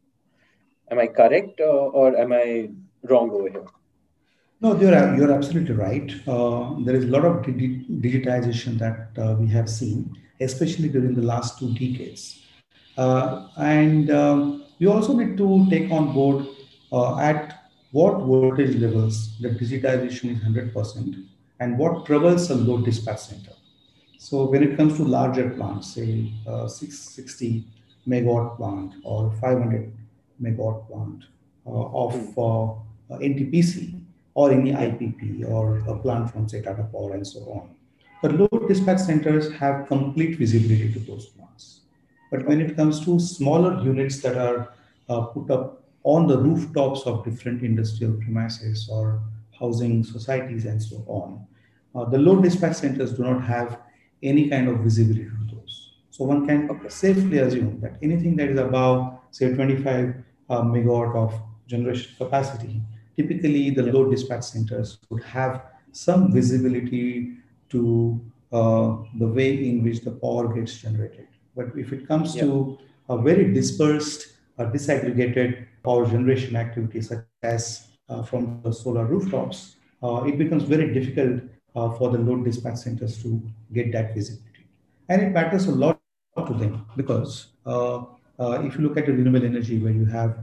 Am 0.89 0.99
I 0.99 1.07
correct, 1.07 1.59
uh, 1.59 1.65
or 1.65 2.17
am 2.17 2.31
I 2.31 2.69
wrong 3.09 3.31
over 3.31 3.49
here? 3.49 3.65
No, 4.61 4.79
you're, 4.79 5.15
you're 5.17 5.31
absolutely 5.31 5.75
right. 5.75 6.13
Uh, 6.25 6.75
there 6.85 6.95
is 6.95 7.03
a 7.03 7.07
lot 7.07 7.25
of 7.25 7.45
digitization 7.45 8.77
that 8.79 9.09
uh, 9.21 9.35
we 9.35 9.47
have 9.47 9.69
seen, 9.69 10.15
especially 10.39 10.87
during 10.87 11.13
the 11.13 11.21
last 11.21 11.59
two 11.59 11.73
decades. 11.73 12.43
Uh, 12.97 13.47
and 13.57 14.09
um, 14.09 14.65
we 14.79 14.87
also 14.87 15.13
need 15.13 15.35
to 15.37 15.67
take 15.69 15.91
on 15.91 16.13
board 16.13 16.45
uh, 16.91 17.17
at 17.19 17.69
what 17.91 18.19
voltage 18.19 18.75
levels 18.77 19.37
the 19.39 19.49
digitization 19.49 20.31
is 20.31 20.39
100% 20.39 21.25
and 21.59 21.77
what 21.77 22.05
troubles 22.05 22.49
a 22.49 22.55
load 22.55 22.85
dispatch 22.85 23.19
center. 23.19 23.51
So 24.17 24.45
when 24.45 24.63
it 24.63 24.77
comes 24.77 24.95
to 24.97 25.03
larger 25.03 25.49
plants, 25.49 25.93
say 25.93 26.31
uh, 26.47 26.67
660 26.67 27.65
megawatt 28.07 28.57
plant 28.57 28.93
or 29.03 29.31
500 29.41 29.93
megawatt 30.41 30.87
plant 30.87 31.25
uh, 31.65 31.69
of 31.69 32.13
uh, 33.09 33.15
NTPC, 33.15 34.03
or 34.35 34.51
any 34.51 34.71
IPP 34.71 35.45
or 35.45 35.77
a 35.87 35.97
plant 35.97 36.31
from 36.31 36.49
say 36.49 36.61
Tata 36.61 36.83
Power 36.91 37.13
and 37.13 37.25
so 37.25 37.39
on. 37.41 37.69
The 38.23 38.29
load 38.29 38.67
dispatch 38.67 38.99
centers 38.99 39.51
have 39.53 39.87
complete 39.87 40.37
visibility 40.37 40.91
to 40.93 40.99
those 40.99 41.27
plants. 41.27 41.81
But 42.31 42.45
when 42.47 42.61
it 42.61 42.75
comes 42.75 43.03
to 43.05 43.19
smaller 43.19 43.83
units 43.83 44.21
that 44.21 44.37
are 44.37 44.73
uh, 45.09 45.21
put 45.21 45.51
up 45.51 45.83
on 46.03 46.27
the 46.27 46.37
rooftops 46.37 47.01
of 47.01 47.23
different 47.23 47.61
industrial 47.63 48.13
premises 48.13 48.89
or 48.91 49.21
housing 49.59 50.03
societies 50.03 50.65
and 50.65 50.81
so 50.81 51.03
on, 51.07 51.45
uh, 51.95 52.05
the 52.05 52.17
load 52.17 52.43
dispatch 52.43 52.75
centers 52.77 53.13
do 53.13 53.23
not 53.23 53.43
have 53.43 53.79
any 54.23 54.49
kind 54.49 54.67
of 54.67 54.79
visibility 54.79 55.25
to 55.25 55.55
those. 55.55 55.91
So 56.09 56.25
one 56.25 56.47
can 56.47 56.89
safely 56.89 57.39
assume 57.39 57.79
that 57.81 57.97
anything 58.01 58.35
that 58.37 58.49
is 58.49 58.57
above, 58.57 59.19
say, 59.31 59.53
25 59.53 60.15
uh, 60.49 60.61
megawatt 60.61 61.15
of 61.15 61.39
generation 61.67 62.11
capacity 62.17 62.81
typically 63.15 63.69
the 63.69 63.83
load 63.83 64.11
dispatch 64.11 64.43
centers 64.43 64.99
would 65.09 65.23
have 65.23 65.61
some 65.91 66.31
visibility 66.31 67.37
to 67.69 68.19
uh, 68.51 68.97
the 69.17 69.27
way 69.27 69.67
in 69.69 69.83
which 69.83 70.01
the 70.01 70.11
power 70.11 70.53
gets 70.53 70.77
generated. 70.77 71.27
But 71.55 71.67
if 71.75 71.91
it 71.91 72.07
comes 72.07 72.35
yeah. 72.35 72.43
to 72.43 72.77
a 73.09 73.17
very 73.17 73.53
dispersed, 73.53 74.33
uh, 74.57 74.65
disaggregated 74.65 75.65
power 75.83 76.05
generation 76.05 76.55
activity, 76.55 77.01
such 77.01 77.25
as 77.41 77.87
uh, 78.09 78.23
from 78.23 78.61
the 78.63 78.71
solar 78.71 79.05
rooftops, 79.05 79.75
uh, 80.03 80.23
it 80.25 80.37
becomes 80.37 80.63
very 80.63 80.93
difficult 80.93 81.41
uh, 81.75 81.89
for 81.91 82.11
the 82.11 82.17
load 82.17 82.45
dispatch 82.45 82.77
centers 82.77 83.21
to 83.23 83.41
get 83.73 83.91
that 83.91 84.13
visibility. 84.13 84.67
And 85.09 85.21
it 85.21 85.31
matters 85.31 85.67
a 85.67 85.71
lot 85.71 85.99
to 86.47 86.53
them 86.53 86.85
because 86.95 87.47
uh, 87.65 88.03
if 88.39 88.75
you 88.75 88.81
look 88.81 88.97
at 88.97 89.07
renewable 89.07 89.43
energy, 89.45 89.79
where 89.79 89.93
you 89.93 90.05
have 90.05 90.37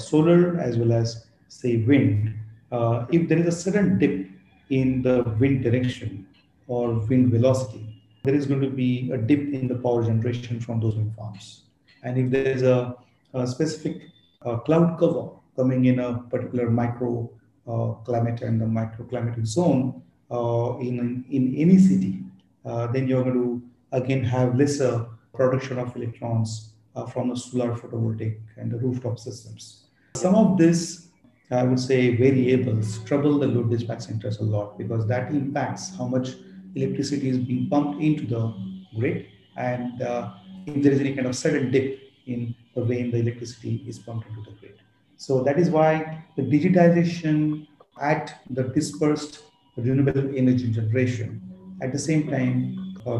solar 0.00 0.58
as 0.60 0.76
well 0.76 0.92
as 0.92 1.27
say 1.48 1.78
wind, 1.78 2.34
uh, 2.70 3.06
if 3.10 3.28
there 3.28 3.38
is 3.38 3.46
a 3.46 3.52
sudden 3.52 3.98
dip 3.98 4.28
in 4.70 5.02
the 5.02 5.22
wind 5.40 5.62
direction 5.62 6.26
or 6.66 6.94
wind 6.94 7.30
velocity, 7.30 8.02
there 8.24 8.34
is 8.34 8.46
going 8.46 8.60
to 8.60 8.70
be 8.70 9.10
a 9.12 9.16
dip 9.16 9.40
in 9.52 9.68
the 9.68 9.74
power 9.74 10.04
generation 10.04 10.60
from 10.60 10.80
those 10.80 10.94
wind 10.94 11.14
farms. 11.16 11.62
And 12.02 12.18
if 12.18 12.30
there 12.30 12.46
is 12.46 12.62
a, 12.62 12.94
a 13.34 13.46
specific 13.46 14.02
uh, 14.44 14.58
cloud 14.58 14.98
cover 14.98 15.30
coming 15.56 15.86
in 15.86 15.98
a 15.98 16.18
particular 16.30 16.70
micro 16.70 17.30
uh, 17.66 17.92
climate 18.04 18.42
and 18.42 18.60
the 18.60 18.66
microclimatic 18.66 19.46
zone 19.46 20.02
uh, 20.30 20.76
in, 20.78 21.24
in 21.30 21.54
any 21.56 21.78
city, 21.78 22.22
uh, 22.64 22.86
then 22.88 23.08
you're 23.08 23.22
going 23.22 23.34
to 23.34 23.62
again 23.92 24.22
have 24.22 24.56
lesser 24.56 25.06
production 25.34 25.78
of 25.78 25.94
electrons 25.96 26.72
uh, 26.94 27.06
from 27.06 27.30
the 27.30 27.36
solar 27.36 27.74
photovoltaic 27.74 28.38
and 28.56 28.70
the 28.70 28.78
rooftop 28.78 29.18
systems. 29.18 29.84
Some 30.16 30.34
of 30.34 30.58
this 30.58 31.07
I 31.50 31.62
would 31.62 31.80
say 31.80 32.14
variables 32.16 32.98
trouble 33.04 33.38
the 33.38 33.46
load 33.46 33.70
dispatch 33.70 34.02
centers 34.02 34.38
a 34.38 34.44
lot 34.44 34.76
because 34.76 35.06
that 35.06 35.30
impacts 35.30 35.96
how 35.96 36.06
much 36.06 36.30
electricity 36.74 37.30
is 37.30 37.38
being 37.38 37.68
pumped 37.70 38.02
into 38.02 38.26
the 38.26 38.54
grid 38.98 39.26
and 39.56 40.02
uh, 40.02 40.34
if 40.66 40.82
there 40.82 40.92
is 40.92 41.00
any 41.00 41.14
kind 41.14 41.26
of 41.26 41.34
sudden 41.34 41.70
dip 41.70 41.98
in 42.26 42.54
the 42.74 42.84
way 42.84 43.10
the 43.10 43.18
electricity 43.18 43.82
is 43.88 43.98
pumped 43.98 44.28
into 44.28 44.42
the 44.42 44.56
grid. 44.58 44.74
So 45.16 45.42
that 45.44 45.58
is 45.58 45.70
why 45.70 46.24
the 46.36 46.42
digitization 46.42 47.66
at 48.00 48.40
the 48.50 48.64
dispersed 48.64 49.42
renewable 49.76 50.36
energy 50.36 50.70
generation, 50.70 51.40
at 51.82 51.92
the 51.92 51.98
same 51.98 52.30
time, 52.30 52.94
uh, 53.06 53.18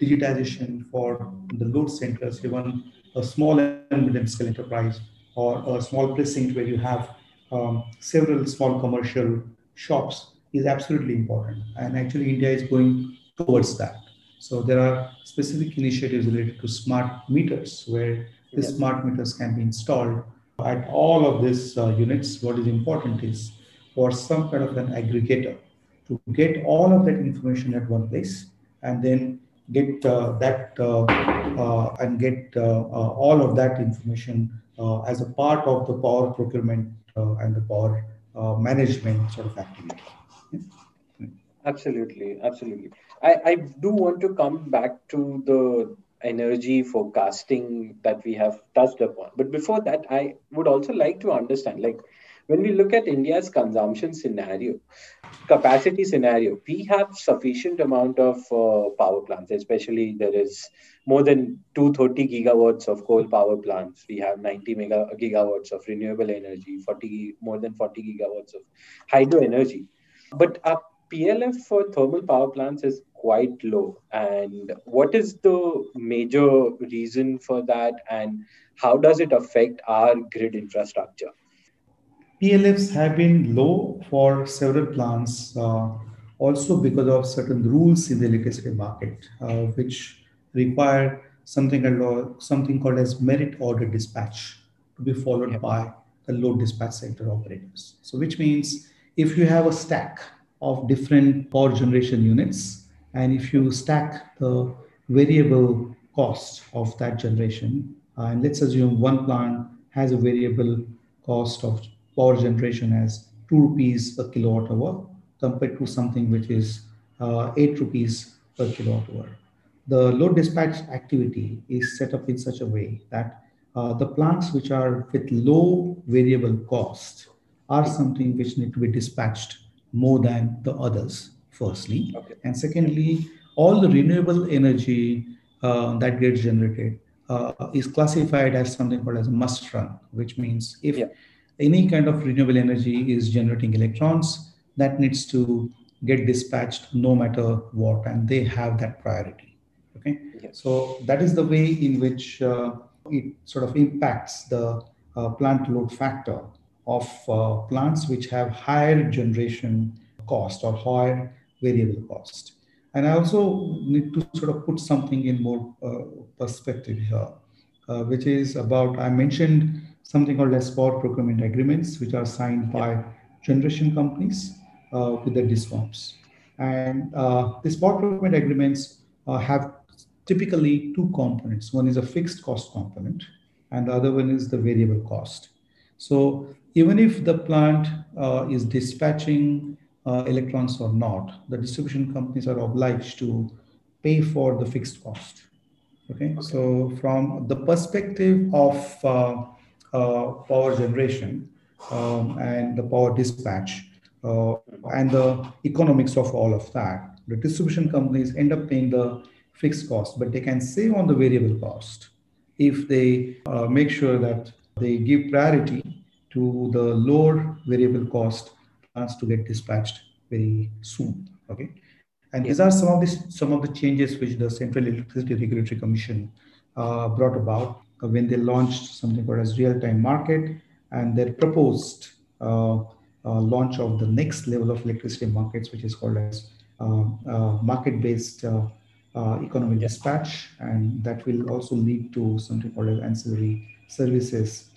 digitization 0.00 0.90
for 0.90 1.32
the 1.54 1.64
load 1.66 1.90
centers, 1.90 2.44
even 2.44 2.92
a 3.14 3.22
small 3.22 3.58
and 3.58 3.86
medium 3.90 4.26
scale 4.26 4.48
enterprise 4.48 5.00
or 5.36 5.78
a 5.78 5.80
small 5.82 6.14
precinct 6.14 6.56
where 6.56 6.64
you 6.64 6.76
have 6.76 7.15
um, 7.52 7.84
several 8.00 8.44
small 8.46 8.80
commercial 8.80 9.42
shops 9.74 10.32
is 10.52 10.66
absolutely 10.66 11.14
important. 11.14 11.62
And 11.76 11.98
actually, 11.98 12.30
India 12.30 12.50
is 12.50 12.62
going 12.64 13.16
towards 13.36 13.76
that. 13.78 13.96
So 14.38 14.62
there 14.62 14.80
are 14.80 15.10
specific 15.24 15.76
initiatives 15.78 16.26
related 16.26 16.60
to 16.60 16.68
smart 16.68 17.28
meters 17.28 17.84
where 17.88 18.28
the 18.52 18.62
yes. 18.62 18.76
smart 18.76 19.04
meters 19.04 19.34
can 19.34 19.54
be 19.54 19.62
installed 19.62 20.22
at 20.64 20.88
all 20.88 21.26
of 21.26 21.42
these 21.42 21.76
uh, 21.76 21.88
units. 21.96 22.42
What 22.42 22.58
is 22.58 22.66
important 22.66 23.22
is 23.22 23.52
for 23.94 24.10
some 24.10 24.50
kind 24.50 24.62
of 24.62 24.76
an 24.76 24.88
aggregator 24.88 25.56
to 26.08 26.20
get 26.32 26.64
all 26.64 26.92
of 26.92 27.04
that 27.06 27.18
information 27.18 27.74
at 27.74 27.88
one 27.90 28.08
place 28.08 28.46
and 28.82 29.02
then 29.02 29.40
get 29.72 30.04
uh, 30.06 30.32
that 30.38 30.72
uh, 30.78 31.02
uh 31.04 31.96
and 32.00 32.20
get 32.20 32.52
uh, 32.56 32.60
uh, 32.60 33.08
all 33.24 33.42
of 33.42 33.56
that 33.56 33.80
information 33.80 34.50
as 35.08 35.20
a 35.20 35.26
part 35.26 35.66
of 35.66 35.86
the 35.86 35.94
power 35.94 36.32
procurement 36.32 36.88
and 37.16 37.54
the 37.54 37.60
power 37.60 38.04
uh, 38.34 38.54
management 38.56 39.32
sort 39.32 39.46
of 39.46 39.58
activity. 39.58 40.02
Absolutely, 41.64 42.38
absolutely. 42.42 42.90
I, 43.22 43.36
I 43.44 43.54
do 43.56 43.90
want 43.90 44.20
to 44.20 44.34
come 44.34 44.70
back 44.70 45.08
to 45.08 45.42
the 45.44 45.96
energy 46.22 46.82
forecasting 46.82 47.98
that 48.02 48.24
we 48.24 48.34
have 48.34 48.60
touched 48.74 49.00
upon. 49.00 49.30
But 49.36 49.50
before 49.50 49.80
that, 49.82 50.06
I 50.10 50.34
would 50.52 50.68
also 50.68 50.92
like 50.92 51.20
to 51.20 51.32
understand 51.32 51.80
like 51.80 51.98
when 52.46 52.62
we 52.62 52.72
look 52.72 52.92
at 52.92 53.08
India's 53.08 53.48
consumption 53.48 54.14
scenario, 54.14 54.78
capacity 55.48 56.04
scenario, 56.04 56.58
we 56.66 56.84
have 56.84 57.08
sufficient 57.14 57.80
amount 57.80 58.18
of 58.18 58.36
uh, 58.52 58.90
power 58.98 59.22
plants, 59.22 59.50
especially 59.50 60.16
there 60.18 60.34
is 60.34 60.68
more 61.06 61.22
than 61.22 61.60
230 61.74 62.28
gigawatts 62.28 62.88
of 62.88 63.04
coal 63.04 63.26
power 63.26 63.56
plants. 63.56 64.04
We 64.08 64.18
have 64.18 64.40
90 64.40 64.74
mega 64.76 65.06
gigawatts 65.20 65.72
of 65.72 65.84
renewable 65.88 66.30
energy, 66.30 66.78
40 66.78 67.34
more 67.40 67.58
than 67.58 67.74
40 67.74 68.02
gigawatts 68.02 68.54
of 68.54 68.62
hydro 69.10 69.40
energy. 69.40 69.86
But 70.32 70.58
our 70.64 70.80
PLF 71.12 71.54
for 71.68 71.90
thermal 71.92 72.22
power 72.22 72.50
plants 72.50 72.82
is 72.82 73.00
quite 73.14 73.62
low. 73.62 74.02
And 74.12 74.72
what 74.84 75.14
is 75.14 75.36
the 75.36 75.84
major 75.94 76.70
reason 76.80 77.38
for 77.38 77.64
that? 77.66 77.94
And 78.10 78.44
how 78.76 78.96
does 78.96 79.20
it 79.20 79.32
affect 79.32 79.80
our 79.86 80.14
grid 80.32 80.54
infrastructure? 80.54 81.30
PLFs 82.40 82.92
have 82.92 83.16
been 83.16 83.54
low 83.54 84.00
for 84.10 84.46
several 84.46 84.86
plants, 84.86 85.56
uh, 85.56 85.90
also 86.38 86.76
because 86.76 87.08
of 87.08 87.26
certain 87.26 87.62
rules 87.62 88.10
in 88.10 88.20
the 88.20 88.26
electricity 88.26 88.70
market, 88.70 89.26
uh, 89.40 89.64
which 89.76 90.22
require 90.52 91.22
something, 91.44 91.82
called, 91.82 92.42
something 92.42 92.80
called 92.80 92.98
as 92.98 93.20
merit 93.20 93.56
order 93.58 93.86
dispatch 93.86 94.58
to 94.96 95.02
be 95.02 95.14
followed 95.14 95.52
yep. 95.52 95.62
by 95.62 95.90
the 96.26 96.34
load 96.34 96.58
dispatch 96.58 96.92
center 96.92 97.30
operators. 97.30 97.94
So, 98.02 98.18
which 98.18 98.38
means 98.38 98.88
if 99.16 99.38
you 99.38 99.46
have 99.46 99.66
a 99.66 99.72
stack 99.72 100.20
of 100.60 100.88
different 100.88 101.50
power 101.50 101.72
generation 101.72 102.22
units, 102.22 102.84
and 103.14 103.32
if 103.32 103.52
you 103.52 103.70
stack 103.72 104.36
the 104.38 104.74
variable 105.08 105.96
cost 106.14 106.64
of 106.74 106.96
that 106.98 107.18
generation, 107.18 107.94
uh, 108.18 108.24
and 108.24 108.42
let's 108.42 108.60
assume 108.60 109.00
one 109.00 109.24
plant 109.24 109.68
has 109.90 110.12
a 110.12 110.16
variable 110.18 110.84
cost 111.24 111.64
of 111.64 111.80
power 112.16 112.36
generation 112.36 112.92
as 112.92 113.28
2 113.48 113.60
rupees 113.60 114.16
per 114.16 114.28
kilowatt 114.28 114.70
hour 114.70 115.06
compared 115.40 115.78
to 115.78 115.86
something 115.86 116.30
which 116.30 116.48
is 116.50 116.80
uh, 117.20 117.52
8 117.56 117.80
rupees 117.80 118.36
per 118.56 118.70
kilowatt 118.72 119.08
hour. 119.14 119.28
The 119.88 120.12
load 120.12 120.36
dispatch 120.36 120.76
activity 120.88 121.62
is 121.68 121.96
set 121.98 122.14
up 122.14 122.28
in 122.28 122.38
such 122.38 122.60
a 122.60 122.66
way 122.66 123.02
that 123.10 123.44
uh, 123.76 123.92
the 123.92 124.06
plants 124.06 124.52
which 124.52 124.70
are 124.70 125.06
with 125.12 125.30
low 125.30 125.96
variable 126.06 126.56
cost 126.68 127.28
are 127.68 127.86
something 127.86 128.36
which 128.36 128.56
need 128.56 128.72
to 128.72 128.80
be 128.80 128.88
dispatched 128.88 129.58
more 129.92 130.18
than 130.18 130.56
the 130.62 130.72
others, 130.72 131.30
firstly. 131.50 132.14
Okay. 132.16 132.34
And 132.44 132.56
secondly, 132.56 133.28
all 133.54 133.80
the 133.80 133.88
renewable 133.88 134.50
energy 134.50 135.26
uh, 135.62 135.98
that 135.98 136.20
gets 136.20 136.40
generated 136.40 136.98
uh, 137.28 137.52
is 137.74 137.86
classified 137.86 138.54
as 138.54 138.74
something 138.74 139.04
called 139.04 139.18
as 139.18 139.28
a 139.28 139.30
must 139.30 139.72
run, 139.72 139.98
which 140.10 140.38
means 140.38 140.78
if 140.82 140.98
yeah 140.98 141.06
any 141.58 141.88
kind 141.88 142.08
of 142.08 142.24
renewable 142.24 142.58
energy 142.58 143.12
is 143.12 143.30
generating 143.30 143.74
electrons 143.74 144.52
that 144.76 145.00
needs 145.00 145.26
to 145.26 145.70
get 146.04 146.26
dispatched 146.26 146.94
no 146.94 147.14
matter 147.14 147.56
what 147.72 148.06
and 148.06 148.28
they 148.28 148.44
have 148.44 148.78
that 148.78 149.00
priority 149.00 149.56
okay 149.96 150.18
yes. 150.42 150.60
so 150.62 150.98
that 151.02 151.22
is 151.22 151.34
the 151.34 151.42
way 151.42 151.66
in 151.66 151.98
which 151.98 152.42
uh, 152.42 152.72
it 153.10 153.32
sort 153.44 153.64
of 153.64 153.76
impacts 153.76 154.44
the 154.44 154.82
uh, 155.16 155.30
plant 155.30 155.70
load 155.70 155.90
factor 155.90 156.40
of 156.86 157.08
uh, 157.28 157.56
plants 157.68 158.08
which 158.08 158.26
have 158.28 158.50
higher 158.50 159.10
generation 159.10 159.98
cost 160.26 160.62
or 160.62 160.72
higher 160.72 161.34
variable 161.62 162.02
cost 162.02 162.52
and 162.94 163.06
i 163.06 163.12
also 163.12 163.78
need 163.80 164.12
to 164.12 164.26
sort 164.38 164.54
of 164.54 164.66
put 164.66 164.78
something 164.78 165.24
in 165.24 165.42
more 165.42 165.74
uh, 165.82 166.04
perspective 166.38 166.98
here 166.98 167.28
uh, 167.88 168.02
which 168.04 168.26
is 168.26 168.56
about 168.56 168.98
i 168.98 169.08
mentioned 169.08 169.80
something 170.06 170.36
called 170.36 170.54
as 170.54 170.70
power 170.70 171.00
procurement 171.00 171.42
agreements, 171.42 171.98
which 172.00 172.14
are 172.14 172.24
signed 172.24 172.72
by 172.72 173.02
generation 173.42 173.94
companies 173.94 174.58
uh, 174.92 175.16
with 175.24 175.34
the 175.34 175.42
discoms. 175.42 176.14
And 176.58 177.14
uh, 177.14 177.54
these 177.62 177.76
power 177.76 177.98
procurement 177.98 178.34
agreements 178.34 178.98
uh, 179.26 179.38
have 179.38 179.72
typically 180.26 180.92
two 180.94 181.10
components. 181.14 181.72
One 181.72 181.88
is 181.88 181.96
a 181.96 182.02
fixed 182.02 182.42
cost 182.42 182.72
component, 182.72 183.24
and 183.72 183.88
the 183.88 183.92
other 183.92 184.12
one 184.12 184.30
is 184.30 184.48
the 184.48 184.58
variable 184.58 185.00
cost. 185.08 185.48
So 185.98 186.54
even 186.74 186.98
if 186.98 187.24
the 187.24 187.38
plant 187.38 187.88
uh, 188.16 188.46
is 188.50 188.64
dispatching 188.64 189.76
uh, 190.06 190.24
electrons 190.26 190.80
or 190.80 190.92
not, 190.92 191.48
the 191.48 191.58
distribution 191.58 192.12
companies 192.12 192.46
are 192.46 192.58
obliged 192.60 193.18
to 193.18 193.50
pay 194.02 194.20
for 194.20 194.56
the 194.62 194.70
fixed 194.70 195.02
cost. 195.02 195.42
Okay, 196.10 196.26
okay. 196.26 196.40
so 196.40 196.92
from 197.00 197.48
the 197.48 197.56
perspective 197.56 198.54
of 198.54 198.76
uh, 199.02 199.08
uh, 199.08 199.46
power 200.48 200.76
generation 200.76 201.48
um, 201.90 202.38
and 202.38 202.76
the 202.76 202.82
power 202.82 203.14
dispatch 203.14 203.84
uh, 204.24 204.54
and 204.94 205.10
the 205.10 205.46
economics 205.64 206.16
of 206.16 206.34
all 206.34 206.54
of 206.54 206.72
that. 206.72 207.18
The 207.28 207.36
distribution 207.36 207.90
companies 207.90 208.34
end 208.36 208.52
up 208.52 208.68
paying 208.68 208.90
the 208.90 209.24
fixed 209.52 209.88
cost, 209.88 210.18
but 210.18 210.32
they 210.32 210.40
can 210.40 210.60
save 210.60 210.94
on 210.94 211.06
the 211.06 211.14
variable 211.14 211.58
cost 211.58 212.08
if 212.58 212.88
they 212.88 213.38
uh, 213.46 213.66
make 213.66 213.90
sure 213.90 214.18
that 214.18 214.52
they 214.76 214.98
give 214.98 215.30
priority 215.30 215.82
to 216.30 216.70
the 216.72 216.82
lower 216.82 217.56
variable 217.66 218.06
cost 218.06 218.50
plants 218.92 219.16
to 219.16 219.26
get 219.26 219.46
dispatched 219.46 220.00
very 220.30 220.70
soon. 220.82 221.28
Okay. 221.50 221.70
And 222.32 222.44
these 222.44 222.60
are 222.60 222.70
some 222.70 222.88
of 222.88 223.00
the 223.00 223.06
some 223.30 223.52
of 223.52 223.62
the 223.62 223.68
changes 223.68 224.18
which 224.18 224.36
the 224.36 224.50
Central 224.50 224.86
Electricity 224.86 225.34
Regulatory 225.34 225.80
Commission 225.80 226.30
uh, 226.76 227.08
brought 227.08 227.36
about 227.36 227.68
uh, 227.70 227.85
when 228.00 228.28
they 228.28 228.36
launched 228.36 228.94
something 228.94 229.24
called 229.24 229.38
as 229.38 229.58
real-time 229.58 230.00
market 230.00 230.56
and 230.92 231.16
their 231.16 231.32
proposed 231.32 232.08
uh, 232.40 232.76
uh, 232.76 233.40
launch 233.40 233.78
of 233.78 233.98
the 233.98 234.06
next 234.06 234.46
level 234.46 234.70
of 234.70 234.84
electricity 234.84 235.26
markets, 235.26 235.72
which 235.72 235.82
is 235.82 235.94
called 235.94 236.16
as 236.16 236.48
market-based 236.78 238.44
economic 239.14 239.80
dispatch, 239.80 240.48
and 240.60 241.02
that 241.02 241.24
will 241.26 241.50
also 241.50 241.74
lead 241.74 242.12
to 242.12 242.38
something 242.38 242.70
called 242.72 242.88
as 242.88 243.00
ancillary 243.00 243.66
services 243.88 244.68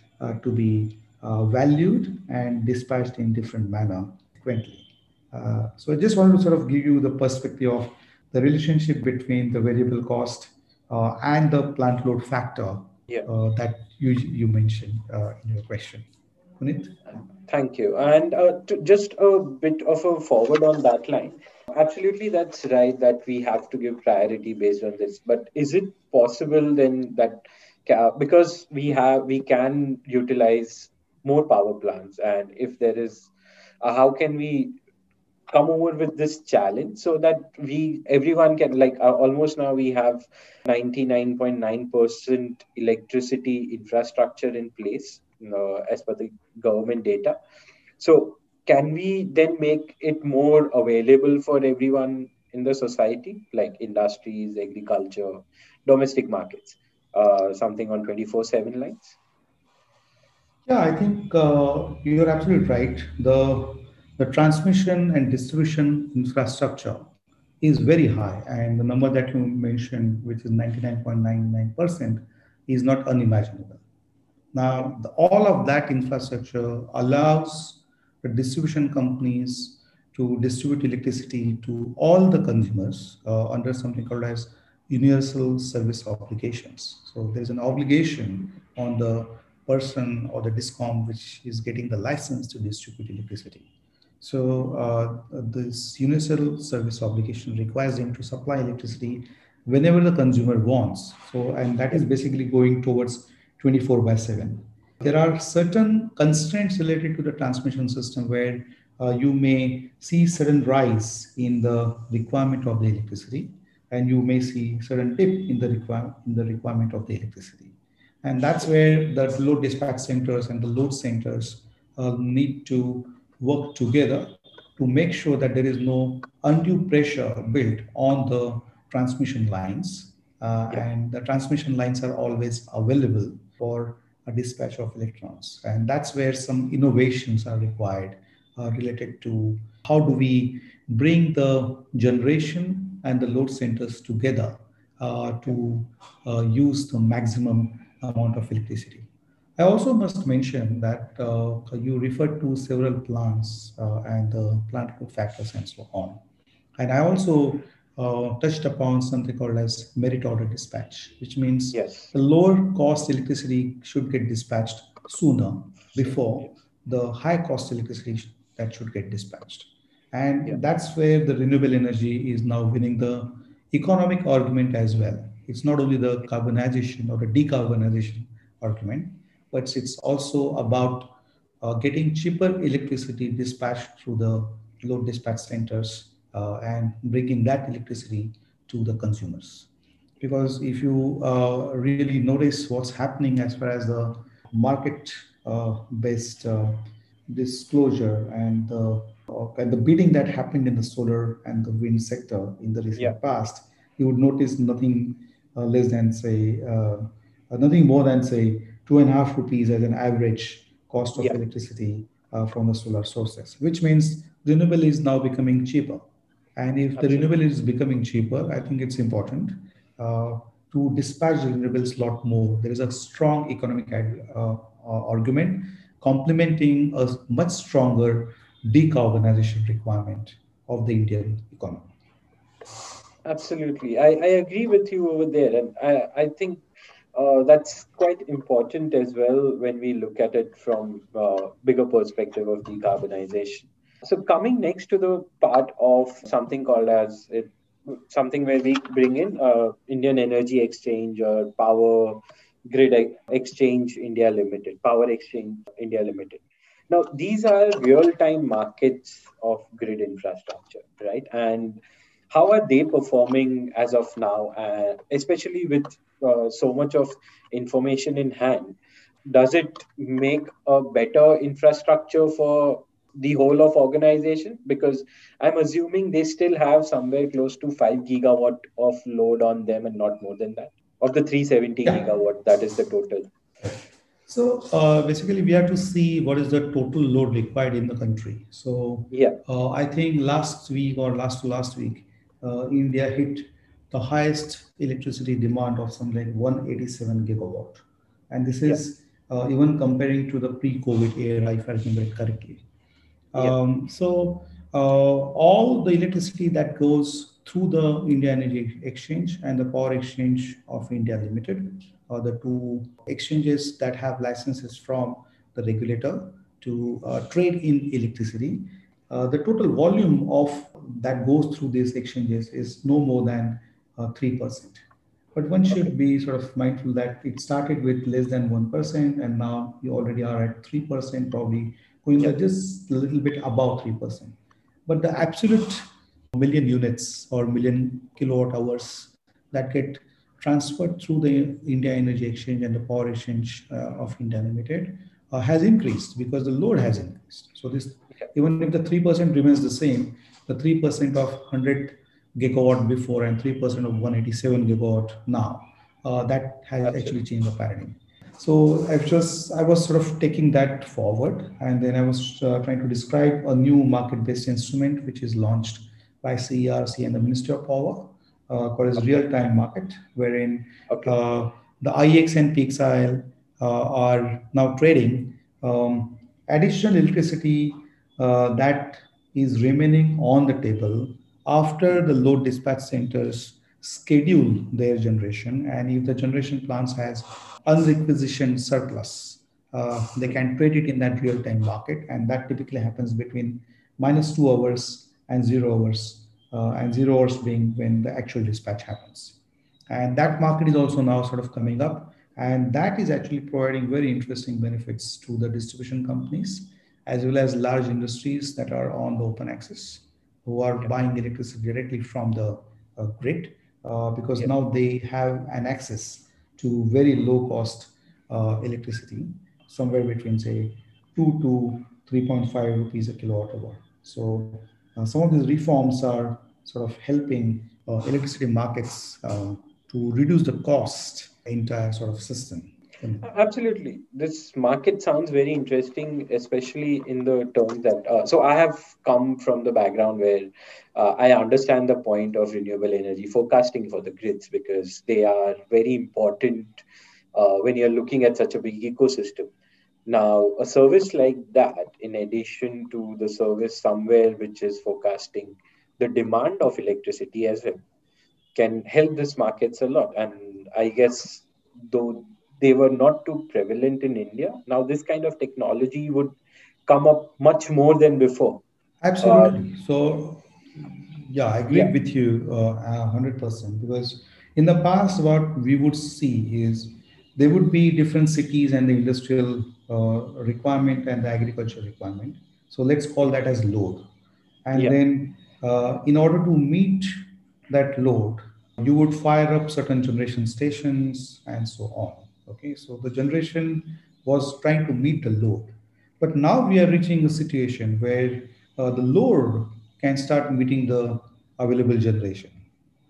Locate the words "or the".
90.33-90.51, 177.09-177.27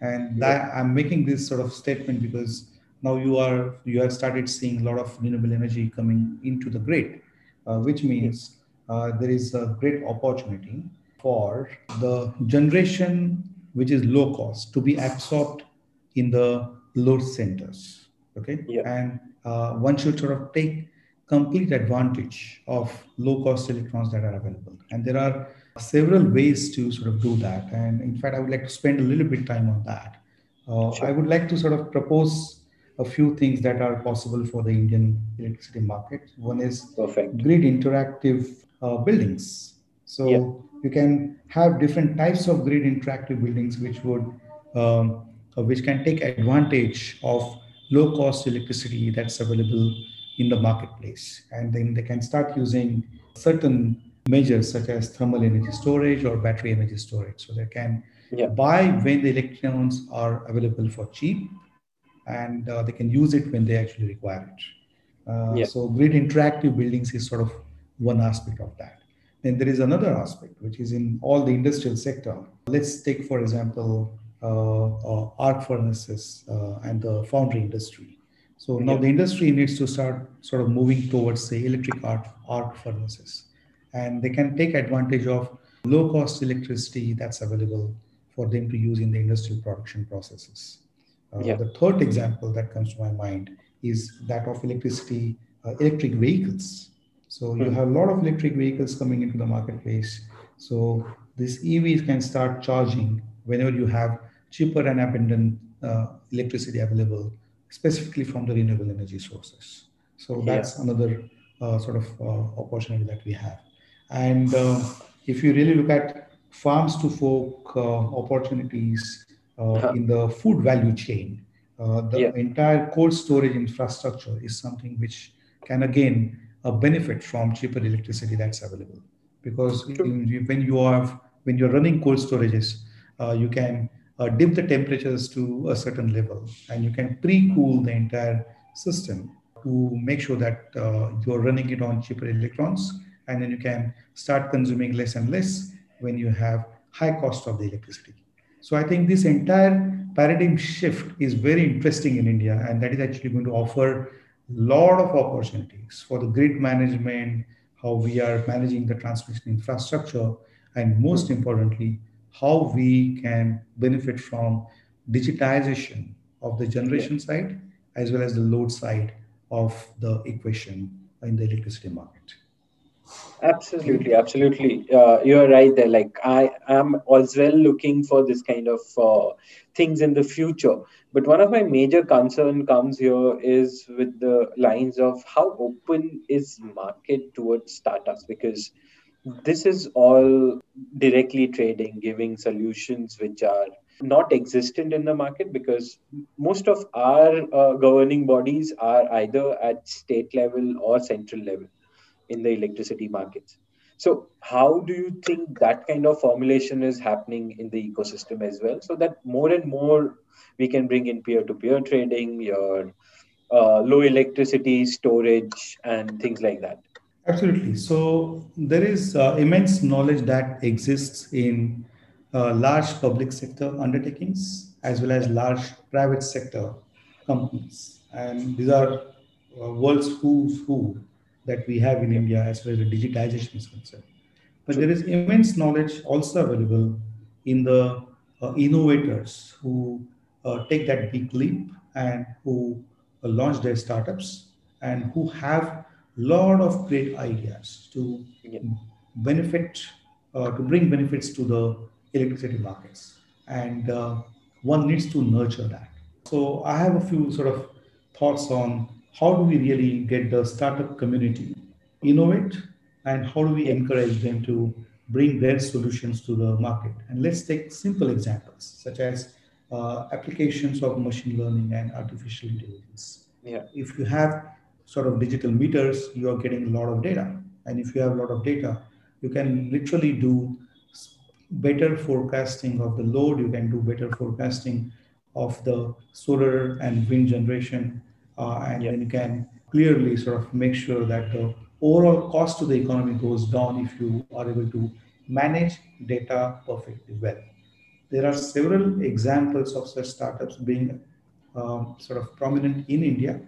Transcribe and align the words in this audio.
And 0.01 0.41
that 0.41 0.71
I'm 0.73 0.93
making 0.93 1.25
this 1.25 1.47
sort 1.47 1.61
of 1.61 1.73
statement 1.73 2.21
because 2.21 2.65
now 3.01 3.15
you 3.15 3.37
are 3.37 3.75
you 3.85 4.01
have 4.01 4.13
started 4.13 4.49
seeing 4.49 4.81
a 4.81 4.83
lot 4.83 4.99
of 4.99 5.17
renewable 5.21 5.53
energy 5.53 5.89
coming 5.89 6.39
into 6.43 6.69
the 6.69 6.79
grid, 6.79 7.21
uh, 7.67 7.79
which 7.79 8.03
means 8.03 8.57
uh, 8.87 9.11
there 9.19 9.29
is 9.29 9.53
a 9.55 9.77
great 9.79 10.03
opportunity 10.03 10.83
for 11.21 11.69
the 11.99 12.33
generation 12.45 13.43
which 13.73 13.91
is 13.91 14.03
low 14.05 14.33
cost 14.33 14.73
to 14.73 14.81
be 14.81 14.95
absorbed 14.95 15.63
in 16.15 16.31
the 16.31 16.69
load 16.95 17.21
centers. 17.21 17.98
Okay, 18.39 18.65
yeah. 18.67 18.81
and 18.85 19.19
uh, 19.45 19.73
one 19.73 19.97
should 19.97 20.19
sort 20.19 20.31
of 20.31 20.53
take 20.53 20.87
complete 21.27 21.71
advantage 21.71 22.61
of 22.67 22.91
low 23.17 23.43
cost 23.43 23.69
electrons 23.69 24.11
that 24.11 24.23
are 24.23 24.35
available, 24.35 24.77
and 24.91 25.05
there 25.05 25.17
are 25.17 25.49
several 25.77 26.23
ways 26.23 26.75
to 26.75 26.91
sort 26.91 27.07
of 27.07 27.21
do 27.21 27.35
that. 27.37 27.71
And 27.71 28.01
in 28.01 28.17
fact, 28.17 28.35
I 28.35 28.39
would 28.39 28.49
like 28.49 28.63
to 28.63 28.69
spend 28.69 28.99
a 28.99 29.03
little 29.03 29.27
bit 29.27 29.45
time 29.45 29.69
on 29.69 29.83
that. 29.85 30.21
Uh, 30.67 30.91
sure. 30.91 31.07
I 31.07 31.11
would 31.11 31.27
like 31.27 31.47
to 31.49 31.57
sort 31.57 31.73
of 31.73 31.91
propose 31.91 32.59
a 32.99 33.05
few 33.05 33.35
things 33.35 33.61
that 33.61 33.81
are 33.81 33.95
possible 34.03 34.45
for 34.45 34.61
the 34.61 34.71
Indian 34.71 35.21
electricity 35.39 35.79
market. 35.79 36.29
One 36.37 36.59
is 36.61 36.81
Perfect. 36.95 37.41
grid 37.41 37.61
interactive 37.61 38.65
uh, 38.81 38.97
buildings. 38.97 39.75
So 40.05 40.27
yeah. 40.27 40.37
you 40.83 40.89
can 40.89 41.39
have 41.47 41.79
different 41.79 42.17
types 42.17 42.47
of 42.47 42.63
grid 42.63 42.83
interactive 42.83 43.41
buildings 43.43 43.77
which 43.77 44.03
would 44.03 44.25
um, 44.75 45.25
uh, 45.57 45.63
which 45.63 45.83
can 45.83 46.03
take 46.03 46.21
advantage 46.21 47.19
of 47.23 47.57
low 47.91 48.15
cost 48.15 48.47
electricity 48.47 49.09
that's 49.09 49.39
available 49.39 49.95
in 50.37 50.49
the 50.49 50.59
marketplace, 50.59 51.43
and 51.51 51.73
then 51.73 51.93
they 51.93 52.03
can 52.03 52.21
start 52.21 52.55
using 52.55 53.03
certain 53.35 54.01
measures 54.27 54.71
such 54.71 54.89
as 54.89 55.09
thermal 55.15 55.43
energy 55.43 55.71
storage 55.71 56.23
or 56.23 56.37
battery 56.37 56.71
energy 56.71 56.97
storage. 56.97 57.45
So 57.47 57.53
they 57.53 57.65
can 57.65 58.03
yeah. 58.31 58.47
buy 58.47 58.87
when 58.87 59.23
the 59.23 59.29
electrons 59.29 60.07
are 60.11 60.45
available 60.45 60.89
for 60.89 61.07
cheap 61.07 61.49
and 62.27 62.69
uh, 62.69 62.83
they 62.83 62.91
can 62.91 63.09
use 63.09 63.33
it 63.33 63.51
when 63.51 63.65
they 63.65 63.75
actually 63.75 64.07
require 64.07 64.53
it. 64.55 65.31
Uh, 65.31 65.53
yeah. 65.55 65.65
So 65.65 65.87
grid 65.87 66.11
interactive 66.13 66.77
buildings 66.77 67.13
is 67.13 67.27
sort 67.27 67.41
of 67.41 67.51
one 67.97 68.21
aspect 68.21 68.59
of 68.61 68.77
that. 68.77 68.99
Then 69.41 69.57
there 69.57 69.67
is 69.67 69.79
another 69.79 70.15
aspect, 70.15 70.61
which 70.61 70.79
is 70.79 70.91
in 70.91 71.19
all 71.21 71.43
the 71.43 71.51
industrial 71.51 71.97
sector. 71.97 72.37
Let's 72.67 73.01
take, 73.01 73.25
for 73.25 73.39
example, 73.39 74.19
arc 74.47 75.63
furnaces 75.67 76.45
uh, 76.49 76.79
and 76.83 77.01
the 77.01 77.23
foundry 77.25 77.61
industry. 77.61 78.19
So 78.57 78.77
now 78.77 78.97
the 78.97 79.07
industry 79.07 79.51
needs 79.51 79.77
to 79.77 79.87
start 79.87 80.29
sort 80.41 80.61
of 80.61 80.69
moving 80.69 81.09
towards, 81.09 81.47
say, 81.47 81.65
electric 81.65 82.03
arc, 82.03 82.27
arc 82.47 82.75
furnaces. 82.75 83.45
And 83.93 84.21
they 84.21 84.29
can 84.29 84.57
take 84.57 84.73
advantage 84.73 85.27
of 85.27 85.57
low 85.85 86.11
cost 86.11 86.43
electricity 86.43 87.13
that's 87.13 87.41
available 87.41 87.95
for 88.35 88.47
them 88.47 88.69
to 88.69 88.77
use 88.77 88.99
in 88.99 89.11
the 89.11 89.19
industrial 89.19 89.61
production 89.61 90.05
processes. 90.05 90.79
Uh, 91.33 91.39
yeah. 91.39 91.55
The 91.55 91.73
third 91.79 92.01
example 92.01 92.51
that 92.53 92.73
comes 92.73 92.93
to 92.95 92.99
my 92.99 93.11
mind 93.11 93.51
is 93.81 94.19
that 94.27 94.47
of 94.47 94.63
electricity, 94.63 95.37
uh, 95.65 95.75
electric 95.77 96.13
vehicles. 96.13 96.89
So 97.29 97.55
you 97.55 97.65
hmm. 97.65 97.73
have 97.75 97.87
a 97.87 97.91
lot 97.91 98.09
of 98.09 98.19
electric 98.19 98.55
vehicles 98.55 98.95
coming 98.95 99.21
into 99.21 99.37
the 99.37 99.45
marketplace. 99.45 100.21
So 100.57 101.07
these 101.37 101.63
EVs 101.63 102.05
can 102.05 102.21
start 102.21 102.61
charging 102.61 103.21
whenever 103.45 103.71
you 103.71 103.85
have 103.87 104.19
cheaper 104.51 104.87
and 104.87 104.99
abundant 105.01 105.59
uh, 105.83 106.07
electricity 106.31 106.79
available, 106.79 107.31
specifically 107.69 108.23
from 108.23 108.45
the 108.45 108.53
renewable 108.53 108.89
energy 108.89 109.19
sources. 109.19 109.85
So 110.17 110.41
that's 110.45 110.77
yeah. 110.77 110.83
another 110.83 111.23
uh, 111.61 111.79
sort 111.79 111.97
of 111.97 112.05
uh, 112.21 112.61
opportunity 112.61 113.05
that 113.05 113.23
we 113.25 113.33
have. 113.33 113.59
And 114.09 114.53
uh, 114.53 114.81
if 115.27 115.43
you 115.43 115.53
really 115.53 115.75
look 115.75 115.89
at 115.89 116.31
farms 116.49 116.97
to 117.01 117.09
fork 117.09 117.77
opportunities 117.77 119.25
uh, 119.59 119.91
in 119.93 120.07
the 120.07 120.29
food 120.29 120.63
value 120.63 120.95
chain. 120.95 121.45
Uh, 121.77 121.99
the 121.99 122.21
yeah. 122.21 122.31
entire 122.35 122.89
cold 122.91 123.13
storage 123.13 123.57
infrastructure 123.57 124.39
is 124.41 124.57
something 124.57 124.95
which 124.99 125.33
can 125.65 125.83
again 125.83 126.39
uh, 126.63 126.71
benefit 126.71 127.21
from 127.21 127.53
cheaper 127.53 127.79
electricity 127.79 128.37
that's 128.37 128.61
available 128.61 129.01
because 129.41 129.89
in, 129.89 130.45
when 130.47 130.61
you 130.61 130.79
are 130.79 131.19
when 131.43 131.57
you're 131.57 131.71
running 131.71 132.01
cold 132.01 132.17
storages 132.17 132.83
you 133.37 133.49
can 133.49 133.89
uh, 134.19 134.29
dip 134.29 134.53
the 134.53 134.63
temperatures 134.63 135.29
to 135.29 135.69
a 135.69 135.75
certain 135.75 136.13
level 136.13 136.45
and 136.69 136.83
you 136.83 136.91
can 136.91 137.17
pre-cool 137.21 137.81
the 137.81 137.91
entire 137.91 138.45
system 138.75 139.31
to 139.63 139.89
make 139.93 140.21
sure 140.21 140.35
that 140.35 140.65
uh, 140.75 141.09
you're 141.25 141.39
running 141.39 141.69
it 141.69 141.81
on 141.81 142.01
cheaper 142.01 142.29
electrons 142.29 142.93
and 143.27 143.41
then 143.41 143.51
you 143.51 143.57
can 143.57 143.93
start 144.13 144.51
consuming 144.51 144.93
less 144.93 145.15
and 145.15 145.29
less 145.29 145.71
when 145.99 146.17
you 146.17 146.29
have 146.29 146.65
high 146.91 147.11
cost 147.19 147.47
of 147.47 147.59
the 147.59 147.65
electricity. 147.65 148.13
So 148.61 148.75
I 148.75 148.83
think 148.83 149.07
this 149.07 149.25
entire 149.25 150.07
paradigm 150.15 150.57
shift 150.57 151.15
is 151.19 151.33
very 151.33 151.63
interesting 151.63 152.17
in 152.17 152.27
India, 152.27 152.65
and 152.67 152.81
that 152.83 152.91
is 152.91 152.99
actually 152.99 153.29
going 153.29 153.45
to 153.45 153.51
offer 153.51 154.01
a 154.01 154.07
lot 154.49 154.99
of 154.99 155.15
opportunities 155.15 156.03
for 156.07 156.19
the 156.19 156.25
grid 156.25 156.55
management, 156.57 157.45
how 157.81 157.93
we 157.93 158.19
are 158.19 158.43
managing 158.47 158.85
the 158.85 158.95
transmission 158.95 159.43
infrastructure, 159.45 160.33
and 160.75 160.99
most 160.99 161.29
importantly, 161.29 161.99
how 162.31 162.71
we 162.75 163.21
can 163.21 163.61
benefit 163.77 164.19
from 164.19 164.65
digitization 165.11 166.13
of 166.41 166.57
the 166.57 166.67
generation 166.67 167.19
side 167.19 167.59
as 167.95 168.11
well 168.11 168.21
as 168.21 168.35
the 168.35 168.41
load 168.41 168.71
side 168.71 169.13
of 169.51 169.87
the 169.99 170.21
equation 170.25 171.09
in 171.23 171.35
the 171.35 171.43
electricity 171.43 171.89
market. 171.89 172.35
Absolutely, 173.41 174.13
absolutely. 174.13 174.85
Uh, 174.91 175.19
you're 175.23 175.49
right 175.49 175.75
there. 175.75 175.87
Like 175.87 176.17
I 176.23 176.51
am 176.67 177.01
as 177.13 177.35
well 177.37 177.55
looking 177.55 178.03
for 178.03 178.25
this 178.25 178.41
kind 178.41 178.67
of 178.67 178.79
uh, 178.97 179.33
things 179.75 180.01
in 180.01 180.13
the 180.13 180.23
future. 180.23 180.77
But 181.13 181.25
one 181.25 181.41
of 181.41 181.49
my 181.49 181.63
major 181.63 182.03
concern 182.03 182.65
comes 182.65 182.99
here 182.99 183.39
is 183.39 183.85
with 183.89 184.19
the 184.19 184.51
lines 184.57 184.99
of 184.99 185.23
how 185.23 185.55
open 185.57 186.21
is 186.29 186.59
market 186.61 187.33
towards 187.33 187.73
startups 187.73 188.25
because 188.25 188.71
this 189.25 189.65
is 189.65 189.87
all 189.93 190.61
directly 190.97 191.47
trading, 191.47 191.99
giving 191.99 192.37
solutions 192.37 193.17
which 193.19 193.43
are 193.43 193.67
not 194.01 194.31
existent 194.31 194.93
in 194.93 195.03
the 195.03 195.13
market 195.13 195.51
because 195.51 195.99
most 196.37 196.67
of 196.67 196.85
our 196.93 197.41
uh, 197.53 197.73
governing 197.73 198.25
bodies 198.25 198.73
are 198.79 199.11
either 199.13 199.61
at 199.61 199.87
state 199.87 200.33
level 200.33 200.79
or 200.81 200.99
central 200.99 201.43
level 201.43 201.67
in 202.29 202.43
the 202.43 202.49
electricity 202.49 203.07
markets. 203.07 203.57
So, 203.97 204.27
how 204.39 204.79
do 204.79 204.93
you 204.93 205.21
think 205.25 205.59
that 205.59 205.85
kind 205.85 206.05
of 206.05 206.21
formulation 206.21 206.83
is 206.83 206.99
happening 206.99 207.57
in 207.59 207.69
the 207.69 207.91
ecosystem 207.91 208.41
as 208.41 208.61
well, 208.63 208.79
so 208.79 208.95
that 208.95 209.17
more 209.25 209.51
and 209.51 209.65
more 209.65 210.15
we 210.57 210.69
can 210.69 210.87
bring 210.87 211.07
in 211.07 211.21
peer-to-peer 211.21 211.81
trading, 211.81 212.41
your 212.41 212.93
uh, 213.51 213.81
low 213.81 213.99
electricity 213.99 214.85
storage, 214.85 215.77
and 215.83 216.21
things 216.21 216.41
like 216.41 216.61
that? 216.61 216.79
Absolutely. 217.29 217.75
So 217.75 218.43
there 218.57 218.83
is 218.83 219.15
uh, 219.15 219.35
immense 219.35 219.83
knowledge 219.83 220.21
that 220.25 220.63
exists 220.63 221.31
in 221.31 221.85
uh, 222.33 222.55
large 222.55 222.89
public 222.99 223.31
sector 223.31 223.69
undertakings 223.79 224.73
as 224.81 224.99
well 224.99 225.11
as 225.11 225.27
large 225.27 225.61
private 225.91 226.23
sector 226.23 226.73
companies. 227.27 227.99
And 228.13 228.57
these 228.57 228.69
are 228.69 229.01
uh, 229.61 229.73
world's 229.73 230.07
who's 230.17 230.65
who 230.65 230.99
that 231.45 231.67
we 231.67 231.77
have 231.79 232.01
in 232.01 232.11
India 232.15 232.41
as 232.43 232.63
far 232.63 232.71
as 232.71 232.79
the 232.79 232.85
digitization 232.85 233.55
is 233.55 233.67
concerned. 233.67 234.03
But 234.65 234.77
there 234.77 234.89
is 234.89 235.03
immense 235.03 235.55
knowledge 235.55 236.01
also 236.05 236.45
available 236.45 236.99
in 237.45 237.63
the 237.63 238.05
uh, 238.41 238.53
innovators 238.55 239.55
who 239.61 240.01
uh, 240.45 240.65
take 240.65 240.87
that 240.87 241.11
big 241.11 241.31
leap 241.33 241.69
and 241.93 242.25
who 242.43 242.83
uh, 243.23 243.27
launch 243.27 243.61
their 243.61 243.75
startups 243.75 244.47
and 244.81 245.11
who 245.13 245.29
have 245.29 245.85
lot 246.19 246.61
of 246.61 246.87
great 246.87 247.17
ideas 247.17 247.89
to 247.93 248.23
yeah. 248.43 248.59
benefit, 249.15 249.81
uh, 250.35 250.51
to 250.51 250.61
bring 250.61 250.89
benefits 250.89 251.29
to 251.33 251.43
the 251.43 251.77
electricity 252.13 252.57
markets. 252.57 253.15
And 253.47 253.89
uh, 253.89 254.21
one 254.63 254.87
needs 254.87 255.11
to 255.13 255.23
nurture 255.23 255.67
that. 255.67 255.89
So 256.25 256.63
I 256.63 256.77
have 256.77 256.95
a 256.95 257.01
few 257.01 257.31
sort 257.31 257.47
of 257.47 257.69
thoughts 258.13 258.51
on 258.51 258.89
how 259.19 259.33
do 259.35 259.43
we 259.43 259.57
really 259.57 260.01
get 260.01 260.29
the 260.29 260.45
startup 260.45 260.97
community 260.97 261.55
innovate 262.03 262.57
and 263.05 263.25
how 263.25 263.43
do 263.45 263.53
we 263.53 263.69
encourage 263.69 264.21
them 264.21 264.43
to 264.43 264.73
bring 265.09 265.39
their 265.39 265.59
solutions 265.59 266.21
to 266.21 266.35
the 266.35 266.55
market. 266.57 266.91
And 267.07 267.21
let's 267.21 267.41
take 267.41 267.71
simple 267.71 268.09
examples 268.09 268.79
such 268.83 268.99
as 268.99 269.33
uh, 269.71 270.07
applications 270.11 270.83
of 270.83 270.99
machine 270.99 271.37
learning 271.37 271.73
and 271.73 271.91
artificial 271.93 272.49
intelligence. 272.49 273.25
Yeah. 273.43 273.63
If 273.73 273.97
you 273.97 274.05
have 274.05 274.45
sort 274.93 275.05
of 275.05 275.19
digital 275.19 275.51
meters, 275.51 276.09
you 276.15 276.29
are 276.31 276.37
getting 276.37 276.63
a 276.67 276.79
lot 276.79 276.87
of 276.91 277.03
data. 277.03 277.25
And 277.67 277.79
if 277.79 277.93
you 277.93 278.01
have 278.01 278.13
a 278.13 278.15
lot 278.21 278.31
of 278.31 278.43
data, 278.43 278.81
you 279.21 279.29
can 279.29 279.69
literally 279.71 280.13
do 280.13 280.57
better 281.51 281.95
forecasting 281.95 282.81
of 282.81 282.97
the 282.97 283.03
load, 283.03 283.39
you 283.39 283.49
can 283.49 283.69
do 283.69 283.79
better 283.81 284.09
forecasting 284.15 284.91
of 285.35 285.63
the 285.63 285.93
solar 286.13 286.77
and 286.77 287.07
wind 287.07 287.27
generation, 287.27 288.01
uh, 288.39 288.65
and 288.67 288.81
yeah. 288.81 288.91
then 288.91 289.01
you 289.01 289.07
can 289.07 289.47
clearly 289.71 290.17
sort 290.17 290.37
of 290.41 290.53
make 290.53 290.73
sure 290.73 291.05
that 291.05 291.31
the 291.31 291.53
overall 291.81 292.31
cost 292.31 292.57
to 292.59 292.65
the 292.65 292.73
economy 292.73 293.13
goes 293.13 293.45
down 293.45 293.85
if 293.85 294.01
you 294.01 294.25
are 294.35 294.49
able 294.49 294.69
to 294.71 294.89
manage 295.27 295.73
data 296.07 296.59
perfectly 296.65 297.15
well. 297.21 297.37
There 298.09 298.25
are 298.25 298.33
several 298.33 299.01
examples 299.03 299.75
of 299.75 299.87
such 299.87 300.07
startups 300.07 300.57
being 300.57 300.99
um, 301.55 301.95
sort 301.99 302.19
of 302.21 302.35
prominent 302.35 302.89
in 302.89 303.03
India, 303.03 303.39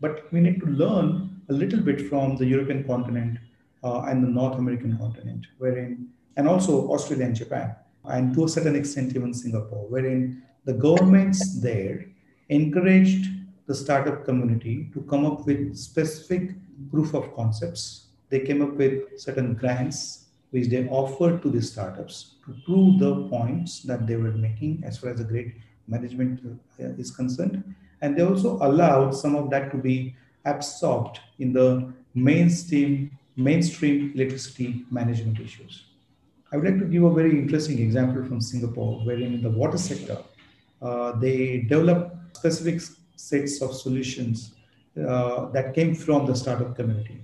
but 0.00 0.30
we 0.32 0.40
need 0.40 0.60
to 0.60 0.66
learn 0.66 1.40
a 1.48 1.52
little 1.52 1.80
bit 1.80 2.08
from 2.08 2.36
the 2.36 2.46
European 2.46 2.84
continent 2.84 3.38
uh, 3.82 4.02
and 4.02 4.22
the 4.22 4.28
North 4.28 4.58
American 4.58 4.96
continent, 4.98 5.46
wherein 5.58 6.08
and 6.36 6.48
also 6.48 6.90
Australia 6.90 7.26
and 7.26 7.34
Japan, 7.34 7.74
and 8.04 8.34
to 8.34 8.44
a 8.44 8.48
certain 8.48 8.76
extent 8.76 9.14
even 9.14 9.34
Singapore, 9.34 9.86
wherein 9.88 10.42
the 10.64 10.72
governments 10.72 11.60
there 11.60 12.06
encouraged 12.48 13.26
the 13.66 13.74
startup 13.74 14.24
community 14.24 14.90
to 14.92 15.02
come 15.02 15.24
up 15.26 15.46
with 15.46 15.76
specific 15.76 16.50
proof 16.90 17.14
of 17.14 17.34
concepts. 17.34 18.06
They 18.28 18.40
came 18.40 18.62
up 18.62 18.74
with 18.74 19.18
certain 19.18 19.54
grants 19.54 20.26
which 20.50 20.68
they 20.68 20.88
offered 20.88 21.42
to 21.42 21.48
the 21.48 21.62
startups 21.62 22.34
to 22.44 22.54
prove 22.64 22.98
the 22.98 23.28
points 23.28 23.82
that 23.82 24.06
they 24.06 24.16
were 24.16 24.32
making 24.32 24.82
as 24.84 24.98
far 24.98 25.10
as 25.10 25.18
the 25.18 25.24
grid 25.24 25.52
management 25.86 26.40
uh, 26.44 26.84
is 26.98 27.10
concerned. 27.10 27.62
And 28.02 28.16
they 28.16 28.22
also 28.22 28.56
allowed 28.62 29.10
some 29.10 29.34
of 29.36 29.50
that 29.50 29.70
to 29.72 29.76
be 29.76 30.14
absorbed 30.44 31.20
in 31.38 31.52
the 31.52 31.92
mainstream 32.14 33.10
mainstream 33.36 34.12
electricity 34.14 34.84
management 34.90 35.40
issues. 35.40 35.84
I 36.52 36.56
would 36.56 36.66
like 36.66 36.78
to 36.80 36.84
give 36.84 37.04
a 37.04 37.14
very 37.14 37.38
interesting 37.38 37.78
example 37.78 38.24
from 38.24 38.40
Singapore, 38.40 39.00
wherein 39.04 39.34
in 39.34 39.42
the 39.42 39.50
water 39.50 39.78
sector, 39.78 40.18
uh, 40.82 41.12
they 41.12 41.60
developed 41.68 42.36
specific 42.36 42.82
sets 43.16 43.62
of 43.62 43.74
solutions 43.74 44.54
uh, 45.08 45.46
that 45.50 45.74
came 45.74 45.94
from 45.94 46.26
the 46.26 46.34
startup 46.34 46.74
community. 46.74 47.22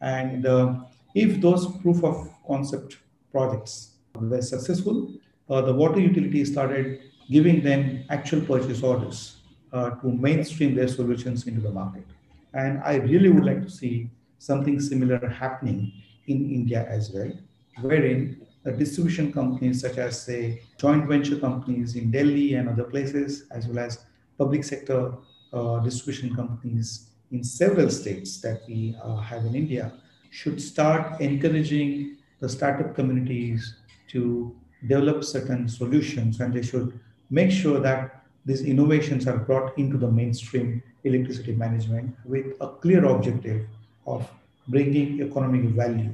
And 0.00 0.46
uh, 0.46 0.80
if 1.14 1.40
those 1.40 1.66
proof 1.78 2.02
of 2.02 2.30
concept 2.46 2.98
projects 3.30 3.92
were 4.18 4.42
successful, 4.42 5.12
uh, 5.50 5.60
the 5.60 5.72
water 5.72 6.00
utility 6.00 6.44
started 6.44 7.00
giving 7.30 7.62
them 7.62 8.04
actual 8.08 8.40
purchase 8.40 8.82
orders 8.82 9.36
to 9.72 10.12
mainstream 10.12 10.74
their 10.74 10.88
solutions 10.88 11.46
into 11.46 11.60
the 11.60 11.70
market. 11.70 12.06
And 12.54 12.80
I 12.84 12.96
really 12.96 13.30
would 13.30 13.44
like 13.44 13.62
to 13.62 13.70
see 13.70 14.10
something 14.38 14.80
similar 14.80 15.28
happening 15.28 15.92
in 16.26 16.50
India 16.50 16.86
as 16.88 17.10
well, 17.10 17.32
wherein 17.80 18.46
the 18.64 18.72
distribution 18.72 19.32
companies 19.32 19.80
such 19.80 19.98
as 19.98 20.20
say 20.20 20.62
joint 20.78 21.08
venture 21.08 21.38
companies 21.38 21.96
in 21.96 22.10
Delhi 22.10 22.54
and 22.54 22.68
other 22.68 22.84
places, 22.84 23.44
as 23.50 23.66
well 23.66 23.78
as 23.78 24.04
public 24.38 24.64
sector 24.64 25.14
uh, 25.52 25.78
distribution 25.80 26.34
companies 26.34 27.10
in 27.30 27.42
several 27.42 27.88
states 27.88 28.40
that 28.40 28.62
we 28.68 28.96
uh, 29.02 29.16
have 29.16 29.44
in 29.44 29.54
India, 29.54 29.92
should 30.30 30.60
start 30.60 31.20
encouraging 31.20 32.16
the 32.40 32.48
startup 32.48 32.94
communities 32.94 33.76
to 34.08 34.54
develop 34.86 35.24
certain 35.24 35.68
solutions 35.68 36.40
and 36.40 36.52
they 36.52 36.62
should 36.62 36.98
make 37.30 37.50
sure 37.50 37.80
that 37.80 38.21
these 38.44 38.62
innovations 38.62 39.26
are 39.26 39.38
brought 39.38 39.76
into 39.78 39.96
the 39.96 40.10
mainstream 40.10 40.82
electricity 41.04 41.52
management 41.52 42.16
with 42.24 42.46
a 42.60 42.68
clear 42.68 43.04
objective 43.04 43.66
of 44.06 44.28
bringing 44.68 45.20
economic 45.20 45.62
value 45.70 46.12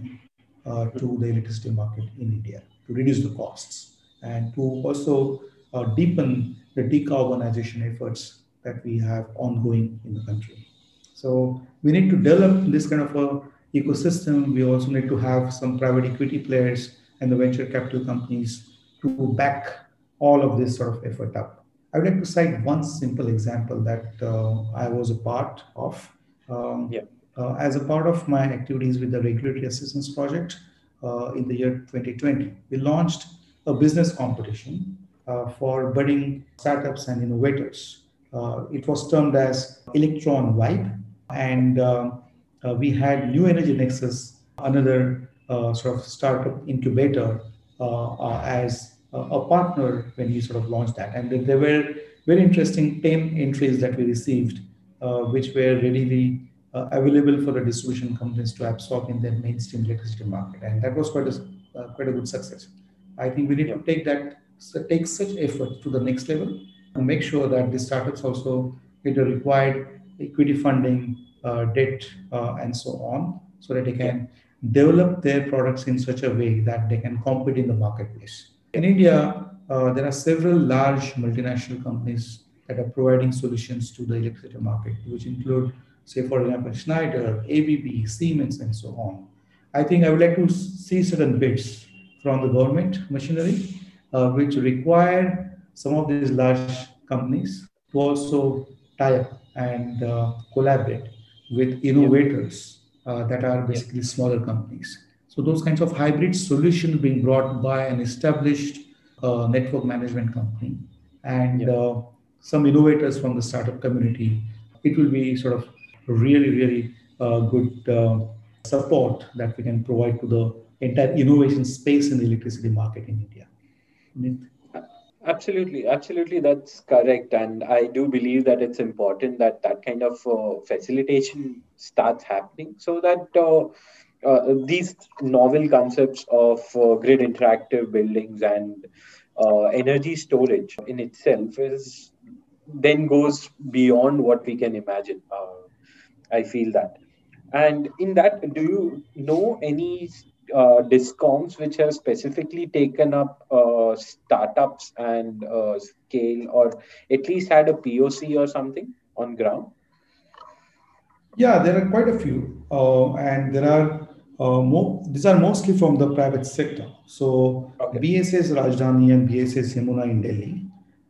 uh, 0.66 0.86
to 0.90 1.16
the 1.20 1.26
electricity 1.26 1.70
market 1.70 2.04
in 2.18 2.32
India 2.32 2.62
to 2.86 2.94
reduce 2.94 3.22
the 3.22 3.30
costs 3.30 3.96
and 4.22 4.54
to 4.54 4.60
also 4.60 5.42
uh, 5.72 5.84
deepen 5.84 6.56
the 6.74 6.82
decarbonization 6.82 7.94
efforts 7.94 8.40
that 8.62 8.84
we 8.84 8.98
have 8.98 9.26
ongoing 9.34 10.00
in 10.04 10.14
the 10.14 10.24
country. 10.24 10.66
So 11.14 11.60
we 11.82 11.92
need 11.92 12.10
to 12.10 12.16
develop 12.16 12.70
this 12.70 12.86
kind 12.86 13.02
of 13.02 13.16
a 13.16 13.40
ecosystem. 13.74 14.54
We 14.54 14.64
also 14.64 14.88
need 14.88 15.08
to 15.08 15.16
have 15.16 15.52
some 15.52 15.78
private 15.78 16.04
equity 16.04 16.38
players 16.38 16.96
and 17.20 17.30
the 17.30 17.36
venture 17.36 17.66
capital 17.66 18.04
companies 18.04 18.68
to 19.02 19.08
back 19.36 19.76
all 20.18 20.42
of 20.42 20.58
this 20.58 20.76
sort 20.76 20.96
of 20.96 21.04
effort 21.04 21.36
up. 21.36 21.57
I 21.92 21.98
would 21.98 22.06
like 22.06 22.20
to 22.20 22.26
cite 22.26 22.62
one 22.62 22.84
simple 22.84 23.28
example 23.28 23.80
that 23.80 24.12
uh, 24.20 24.62
I 24.74 24.88
was 24.88 25.10
a 25.10 25.14
part 25.14 25.62
of. 25.74 26.10
Um, 26.50 26.88
yeah. 26.90 27.02
uh, 27.36 27.54
as 27.54 27.76
a 27.76 27.80
part 27.80 28.06
of 28.06 28.26
my 28.26 28.42
activities 28.42 28.98
with 28.98 29.10
the 29.10 29.20
Regulatory 29.20 29.66
Assistance 29.66 30.14
Project 30.14 30.58
uh, 31.02 31.32
in 31.32 31.46
the 31.46 31.56
year 31.56 31.86
2020, 31.90 32.54
we 32.70 32.78
launched 32.78 33.26
a 33.66 33.74
business 33.74 34.14
competition 34.14 34.96
uh, 35.26 35.48
for 35.50 35.92
budding 35.92 36.44
startups 36.56 37.08
and 37.08 37.22
innovators. 37.22 38.04
Uh, 38.32 38.64
it 38.72 38.86
was 38.88 39.10
termed 39.10 39.36
as 39.36 39.80
Electron 39.94 40.54
Vibe, 40.54 40.98
and 41.30 41.80
um, 41.80 42.22
uh, 42.66 42.74
we 42.74 42.90
had 42.90 43.30
New 43.30 43.46
Energy 43.46 43.74
Nexus, 43.74 44.40
another 44.58 45.30
sort 45.48 45.98
of 45.98 46.04
startup 46.04 46.66
incubator, 46.68 47.40
as 47.80 48.97
a 49.12 49.40
partner 49.40 50.12
when 50.16 50.28
we 50.32 50.40
sort 50.40 50.62
of 50.62 50.68
launched 50.68 50.96
that. 50.96 51.14
And 51.14 51.46
there 51.46 51.58
were 51.58 51.94
very 52.26 52.42
interesting 52.42 53.00
10 53.00 53.38
entries 53.38 53.80
that 53.80 53.96
we 53.96 54.04
received, 54.04 54.60
uh, 55.00 55.20
which 55.20 55.54
were 55.54 55.76
readily 55.76 56.40
uh, 56.74 56.88
available 56.92 57.42
for 57.42 57.52
the 57.52 57.60
distribution 57.60 58.16
companies 58.16 58.52
to 58.54 58.68
absorb 58.68 59.08
in 59.08 59.22
their 59.22 59.32
mainstream 59.32 59.84
electricity 59.86 60.24
market. 60.24 60.62
And 60.62 60.82
that 60.82 60.94
was 60.94 61.10
quite 61.10 61.26
a, 61.26 61.34
uh, 61.78 61.94
quite 61.94 62.08
a 62.08 62.12
good 62.12 62.28
success. 62.28 62.68
I 63.16 63.30
think 63.30 63.48
we 63.48 63.56
need 63.56 63.68
to 63.68 63.78
take 63.78 64.04
that, 64.04 64.38
take 64.88 65.06
such 65.06 65.36
effort 65.38 65.82
to 65.82 65.90
the 65.90 66.00
next 66.00 66.28
level 66.28 66.60
to 66.94 67.00
make 67.00 67.22
sure 67.22 67.48
that 67.48 67.72
the 67.72 67.78
startups 67.78 68.22
also 68.24 68.78
get 69.04 69.14
the 69.14 69.24
required 69.24 70.00
equity 70.20 70.54
funding, 70.54 71.16
uh, 71.44 71.64
debt, 71.66 72.04
uh, 72.32 72.56
and 72.56 72.76
so 72.76 72.90
on, 72.90 73.40
so 73.60 73.72
that 73.72 73.84
they 73.84 73.92
can 73.92 74.28
develop 74.72 75.22
their 75.22 75.48
products 75.48 75.84
in 75.84 75.98
such 75.98 76.22
a 76.24 76.30
way 76.30 76.60
that 76.60 76.88
they 76.88 76.98
can 76.98 77.22
compete 77.22 77.56
in 77.56 77.68
the 77.68 77.74
marketplace. 77.74 78.48
In 78.74 78.84
India, 78.84 79.46
uh, 79.70 79.92
there 79.94 80.06
are 80.06 80.12
several 80.12 80.58
large 80.58 81.14
multinational 81.14 81.82
companies 81.82 82.44
that 82.66 82.78
are 82.78 82.90
providing 82.90 83.32
solutions 83.32 83.90
to 83.92 84.02
the 84.02 84.14
electricity 84.14 84.58
market, 84.58 84.94
which 85.06 85.24
include, 85.24 85.72
say, 86.04 86.28
for 86.28 86.42
example, 86.42 86.72
Schneider, 86.72 87.44
ABB, 87.48 88.06
Siemens, 88.06 88.60
and 88.60 88.76
so 88.76 88.88
on. 88.88 89.26
I 89.72 89.82
think 89.84 90.04
I 90.04 90.10
would 90.10 90.20
like 90.20 90.36
to 90.36 90.48
see 90.50 91.02
certain 91.02 91.38
bids 91.38 91.86
from 92.22 92.42
the 92.42 92.52
government 92.52 93.10
machinery, 93.10 93.80
uh, 94.12 94.30
which 94.30 94.54
require 94.56 95.58
some 95.72 95.94
of 95.94 96.08
these 96.08 96.30
large 96.30 96.88
companies 97.08 97.66
to 97.92 97.98
also 97.98 98.68
tie 98.98 99.20
up 99.20 99.40
and 99.56 100.02
uh, 100.02 100.34
collaborate 100.52 101.08
with 101.50 101.82
innovators 101.82 102.80
uh, 103.06 103.24
that 103.24 103.44
are 103.44 103.62
basically 103.62 104.02
smaller 104.02 104.40
companies. 104.40 105.04
So 105.38 105.42
those 105.42 105.62
kinds 105.62 105.80
of 105.80 105.96
hybrid 105.96 106.34
solutions 106.34 106.96
being 106.96 107.22
brought 107.22 107.62
by 107.62 107.86
an 107.86 108.00
established 108.00 108.80
uh, 109.22 109.46
network 109.46 109.84
management 109.84 110.34
company 110.34 110.76
and 111.22 111.70
uh, 111.70 112.02
some 112.40 112.66
innovators 112.66 113.20
from 113.20 113.36
the 113.36 113.42
startup 113.42 113.80
community, 113.80 114.42
it 114.82 114.98
will 114.98 115.08
be 115.08 115.36
sort 115.36 115.54
of 115.54 115.68
really, 116.08 116.50
really 116.50 116.92
uh, 117.20 117.38
good 117.38 117.88
uh, 117.88 118.18
support 118.66 119.26
that 119.36 119.56
we 119.56 119.62
can 119.62 119.84
provide 119.84 120.20
to 120.22 120.26
the 120.26 120.52
entire 120.84 121.12
innovation 121.12 121.64
space 121.64 122.10
in 122.10 122.18
the 122.18 122.24
electricity 122.24 122.68
market 122.68 123.06
in 123.06 123.20
India. 123.20 123.46
Absolutely, 125.24 125.86
absolutely, 125.86 126.40
that's 126.40 126.80
correct. 126.80 127.32
And 127.32 127.62
I 127.62 127.86
do 127.86 128.08
believe 128.08 128.44
that 128.46 128.60
it's 128.60 128.80
important 128.80 129.38
that 129.38 129.62
that 129.62 129.84
kind 129.86 130.02
of 130.02 130.18
uh, 130.26 130.60
facilitation 130.66 131.62
starts 131.76 132.24
happening 132.24 132.74
so 132.78 133.00
that 133.00 133.28
uh, 133.36 133.68
uh, 134.24 134.54
these 134.64 134.96
novel 135.20 135.68
concepts 135.68 136.24
of 136.30 136.60
uh, 136.74 136.94
grid 136.94 137.20
interactive 137.20 137.92
buildings 137.92 138.42
and 138.42 138.86
uh, 139.40 139.64
energy 139.66 140.16
storage 140.16 140.76
in 140.86 140.98
itself 140.98 141.58
is 141.58 142.12
then 142.66 143.06
goes 143.06 143.48
beyond 143.70 144.22
what 144.22 144.44
we 144.44 144.56
can 144.56 144.74
imagine. 144.74 145.22
Uh, 145.30 145.58
I 146.30 146.42
feel 146.42 146.72
that. 146.72 146.98
And 147.52 147.88
in 147.98 148.14
that, 148.14 148.52
do 148.52 148.62
you 148.62 149.04
know 149.14 149.58
any 149.62 150.10
uh, 150.54 150.82
discoms 150.82 151.58
which 151.58 151.76
have 151.76 151.94
specifically 151.94 152.66
taken 152.66 153.14
up 153.14 153.46
uh, 153.50 153.96
startups 153.96 154.92
and 154.98 155.44
uh, 155.44 155.78
scale 155.78 156.48
or 156.50 156.82
at 157.10 157.28
least 157.28 157.50
had 157.50 157.68
a 157.68 157.72
POC 157.72 158.36
or 158.36 158.46
something 158.46 158.92
on 159.16 159.34
ground? 159.36 159.66
Yeah, 161.36 161.62
there 161.62 161.80
are 161.80 161.88
quite 161.88 162.08
a 162.08 162.18
few. 162.18 162.66
Uh, 162.70 163.14
and 163.14 163.54
there 163.54 163.70
are 163.70 163.97
uh, 164.40 164.62
more, 164.62 165.02
these 165.08 165.26
are 165.26 165.38
mostly 165.38 165.76
from 165.76 165.96
the 165.96 166.14
private 166.14 166.46
sector. 166.46 166.86
So 167.06 167.72
okay. 167.80 167.98
BSES 167.98 168.50
Rajdhani 168.50 169.12
and 169.12 169.28
BSES 169.28 169.76
Yamuna 169.76 170.04
in 170.04 170.22
Delhi, 170.22 170.66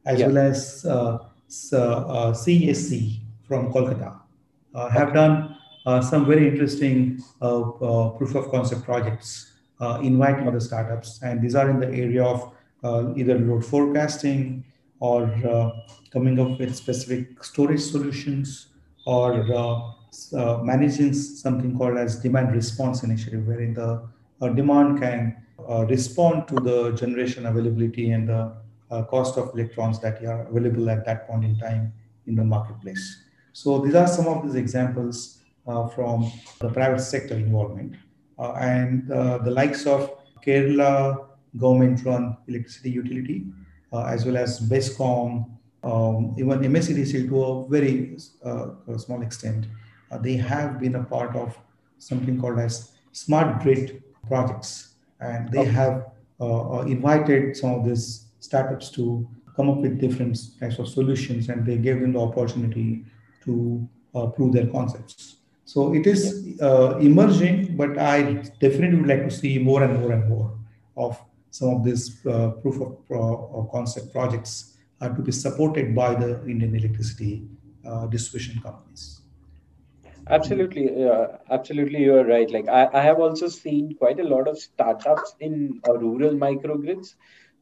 as 0.06 0.20
yeah. 0.20 0.26
well 0.26 0.38
as 0.38 0.86
uh, 0.88 1.18
CESC 1.48 3.20
from 3.46 3.72
Kolkata, 3.72 4.18
have 4.74 5.08
okay. 5.08 5.14
done 5.14 5.58
uh, 5.88 6.02
some 6.02 6.26
very 6.26 6.46
interesting 6.46 7.18
uh, 7.40 7.60
uh, 7.60 8.10
proof 8.10 8.34
of 8.34 8.50
concept 8.50 8.84
projects 8.84 9.52
inviting 10.02 10.46
other 10.46 10.60
startups. 10.60 11.20
And 11.22 11.40
these 11.40 11.54
are 11.54 11.70
in 11.70 11.80
the 11.80 11.88
area 11.88 12.24
of 12.24 12.52
either 13.16 13.38
load 13.38 13.64
forecasting 13.64 14.64
or 15.00 15.20
coming 16.12 16.38
up 16.40 16.58
with 16.58 16.76
specific 16.76 17.42
storage 17.42 17.80
solutions 17.80 18.68
or 19.06 19.32
uh, 20.34 20.58
managing 20.62 21.12
something 21.14 21.76
called 21.76 21.96
as 21.96 22.20
demand 22.20 22.54
response 22.54 23.02
initiative, 23.02 23.46
wherein 23.46 23.74
the 23.74 24.02
uh, 24.40 24.48
demand 24.48 25.00
can 25.00 25.36
uh, 25.68 25.84
respond 25.86 26.48
to 26.48 26.54
the 26.56 26.92
generation 26.92 27.46
availability 27.46 28.10
and 28.12 28.28
the 28.28 28.52
cost 29.10 29.36
of 29.36 29.50
electrons 29.54 30.00
that 30.00 30.24
are 30.24 30.46
available 30.48 30.88
at 30.88 31.04
that 31.04 31.26
point 31.26 31.44
in 31.44 31.58
time 31.58 31.92
in 32.26 32.34
the 32.34 32.44
marketplace. 32.44 33.24
So 33.52 33.80
these 33.80 33.94
are 33.94 34.06
some 34.06 34.26
of 34.26 34.44
these 34.44 34.54
examples 34.54 35.38
uh, 35.66 35.86
from 35.88 36.32
the 36.60 36.70
private 36.70 37.00
sector 37.00 37.34
involvement. 37.34 37.96
Uh, 38.38 38.52
and 38.52 39.10
uh, 39.12 39.38
the 39.38 39.50
likes 39.50 39.86
of 39.86 40.10
Kerala 40.46 41.26
government-run 41.58 42.36
electricity 42.46 42.90
utility, 42.90 43.46
as 43.92 44.24
well 44.24 44.36
as 44.36 44.60
BESCOM, 44.60 45.50
um, 45.82 46.34
even 46.38 46.60
MSEDCL 46.60 47.28
to 47.28 47.42
a 47.42 47.68
very 47.68 48.16
small 48.98 49.22
extent, 49.22 49.66
they 50.20 50.36
have 50.36 50.80
been 50.80 50.94
a 50.94 51.04
part 51.04 51.36
of 51.36 51.58
something 51.98 52.40
called 52.40 52.58
as 52.58 52.92
smart 53.12 53.62
grid 53.62 54.02
projects. 54.26 54.94
And 55.20 55.50
they 55.50 55.60
okay. 55.60 55.70
have 55.70 56.06
uh, 56.40 56.84
invited 56.86 57.56
some 57.56 57.74
of 57.74 57.84
these 57.84 58.26
startups 58.40 58.90
to 58.90 59.28
come 59.56 59.68
up 59.68 59.78
with 59.78 60.00
different 60.00 60.38
types 60.60 60.78
of 60.78 60.88
solutions 60.88 61.48
and 61.48 61.66
they 61.66 61.76
gave 61.76 62.00
them 62.00 62.12
the 62.12 62.20
opportunity 62.20 63.04
to 63.44 63.88
uh, 64.14 64.26
prove 64.26 64.52
their 64.52 64.68
concepts. 64.68 65.36
So 65.64 65.92
it 65.94 66.06
is 66.06 66.56
uh, 66.62 66.96
emerging, 66.98 67.76
but 67.76 67.98
I 67.98 68.42
definitely 68.60 68.96
would 68.98 69.08
like 69.08 69.24
to 69.24 69.30
see 69.30 69.58
more 69.58 69.82
and 69.82 70.00
more 70.00 70.12
and 70.12 70.28
more 70.28 70.56
of 70.96 71.20
some 71.50 71.70
of 71.74 71.84
these 71.84 72.24
uh, 72.26 72.50
proof 72.62 72.80
of, 72.80 73.06
pro- 73.06 73.68
concept 73.72 74.12
projects 74.12 74.78
are 75.00 75.14
to 75.14 75.22
be 75.22 75.32
supported 75.32 75.94
by 75.94 76.14
the 76.14 76.42
Indian 76.46 76.74
electricity 76.74 77.48
uh, 77.86 78.06
distribution 78.06 78.60
companies. 78.62 79.17
Absolutely, 80.30 81.04
uh, 81.04 81.26
absolutely, 81.50 82.00
you 82.02 82.14
are 82.16 82.24
right. 82.24 82.50
Like 82.50 82.68
I, 82.68 82.88
I 82.92 83.02
have 83.02 83.18
also 83.18 83.48
seen 83.48 83.94
quite 83.96 84.20
a 84.20 84.24
lot 84.24 84.46
of 84.46 84.58
startups 84.58 85.34
in 85.40 85.80
uh, 85.88 85.94
rural 85.98 86.32
microgrids. 86.34 87.14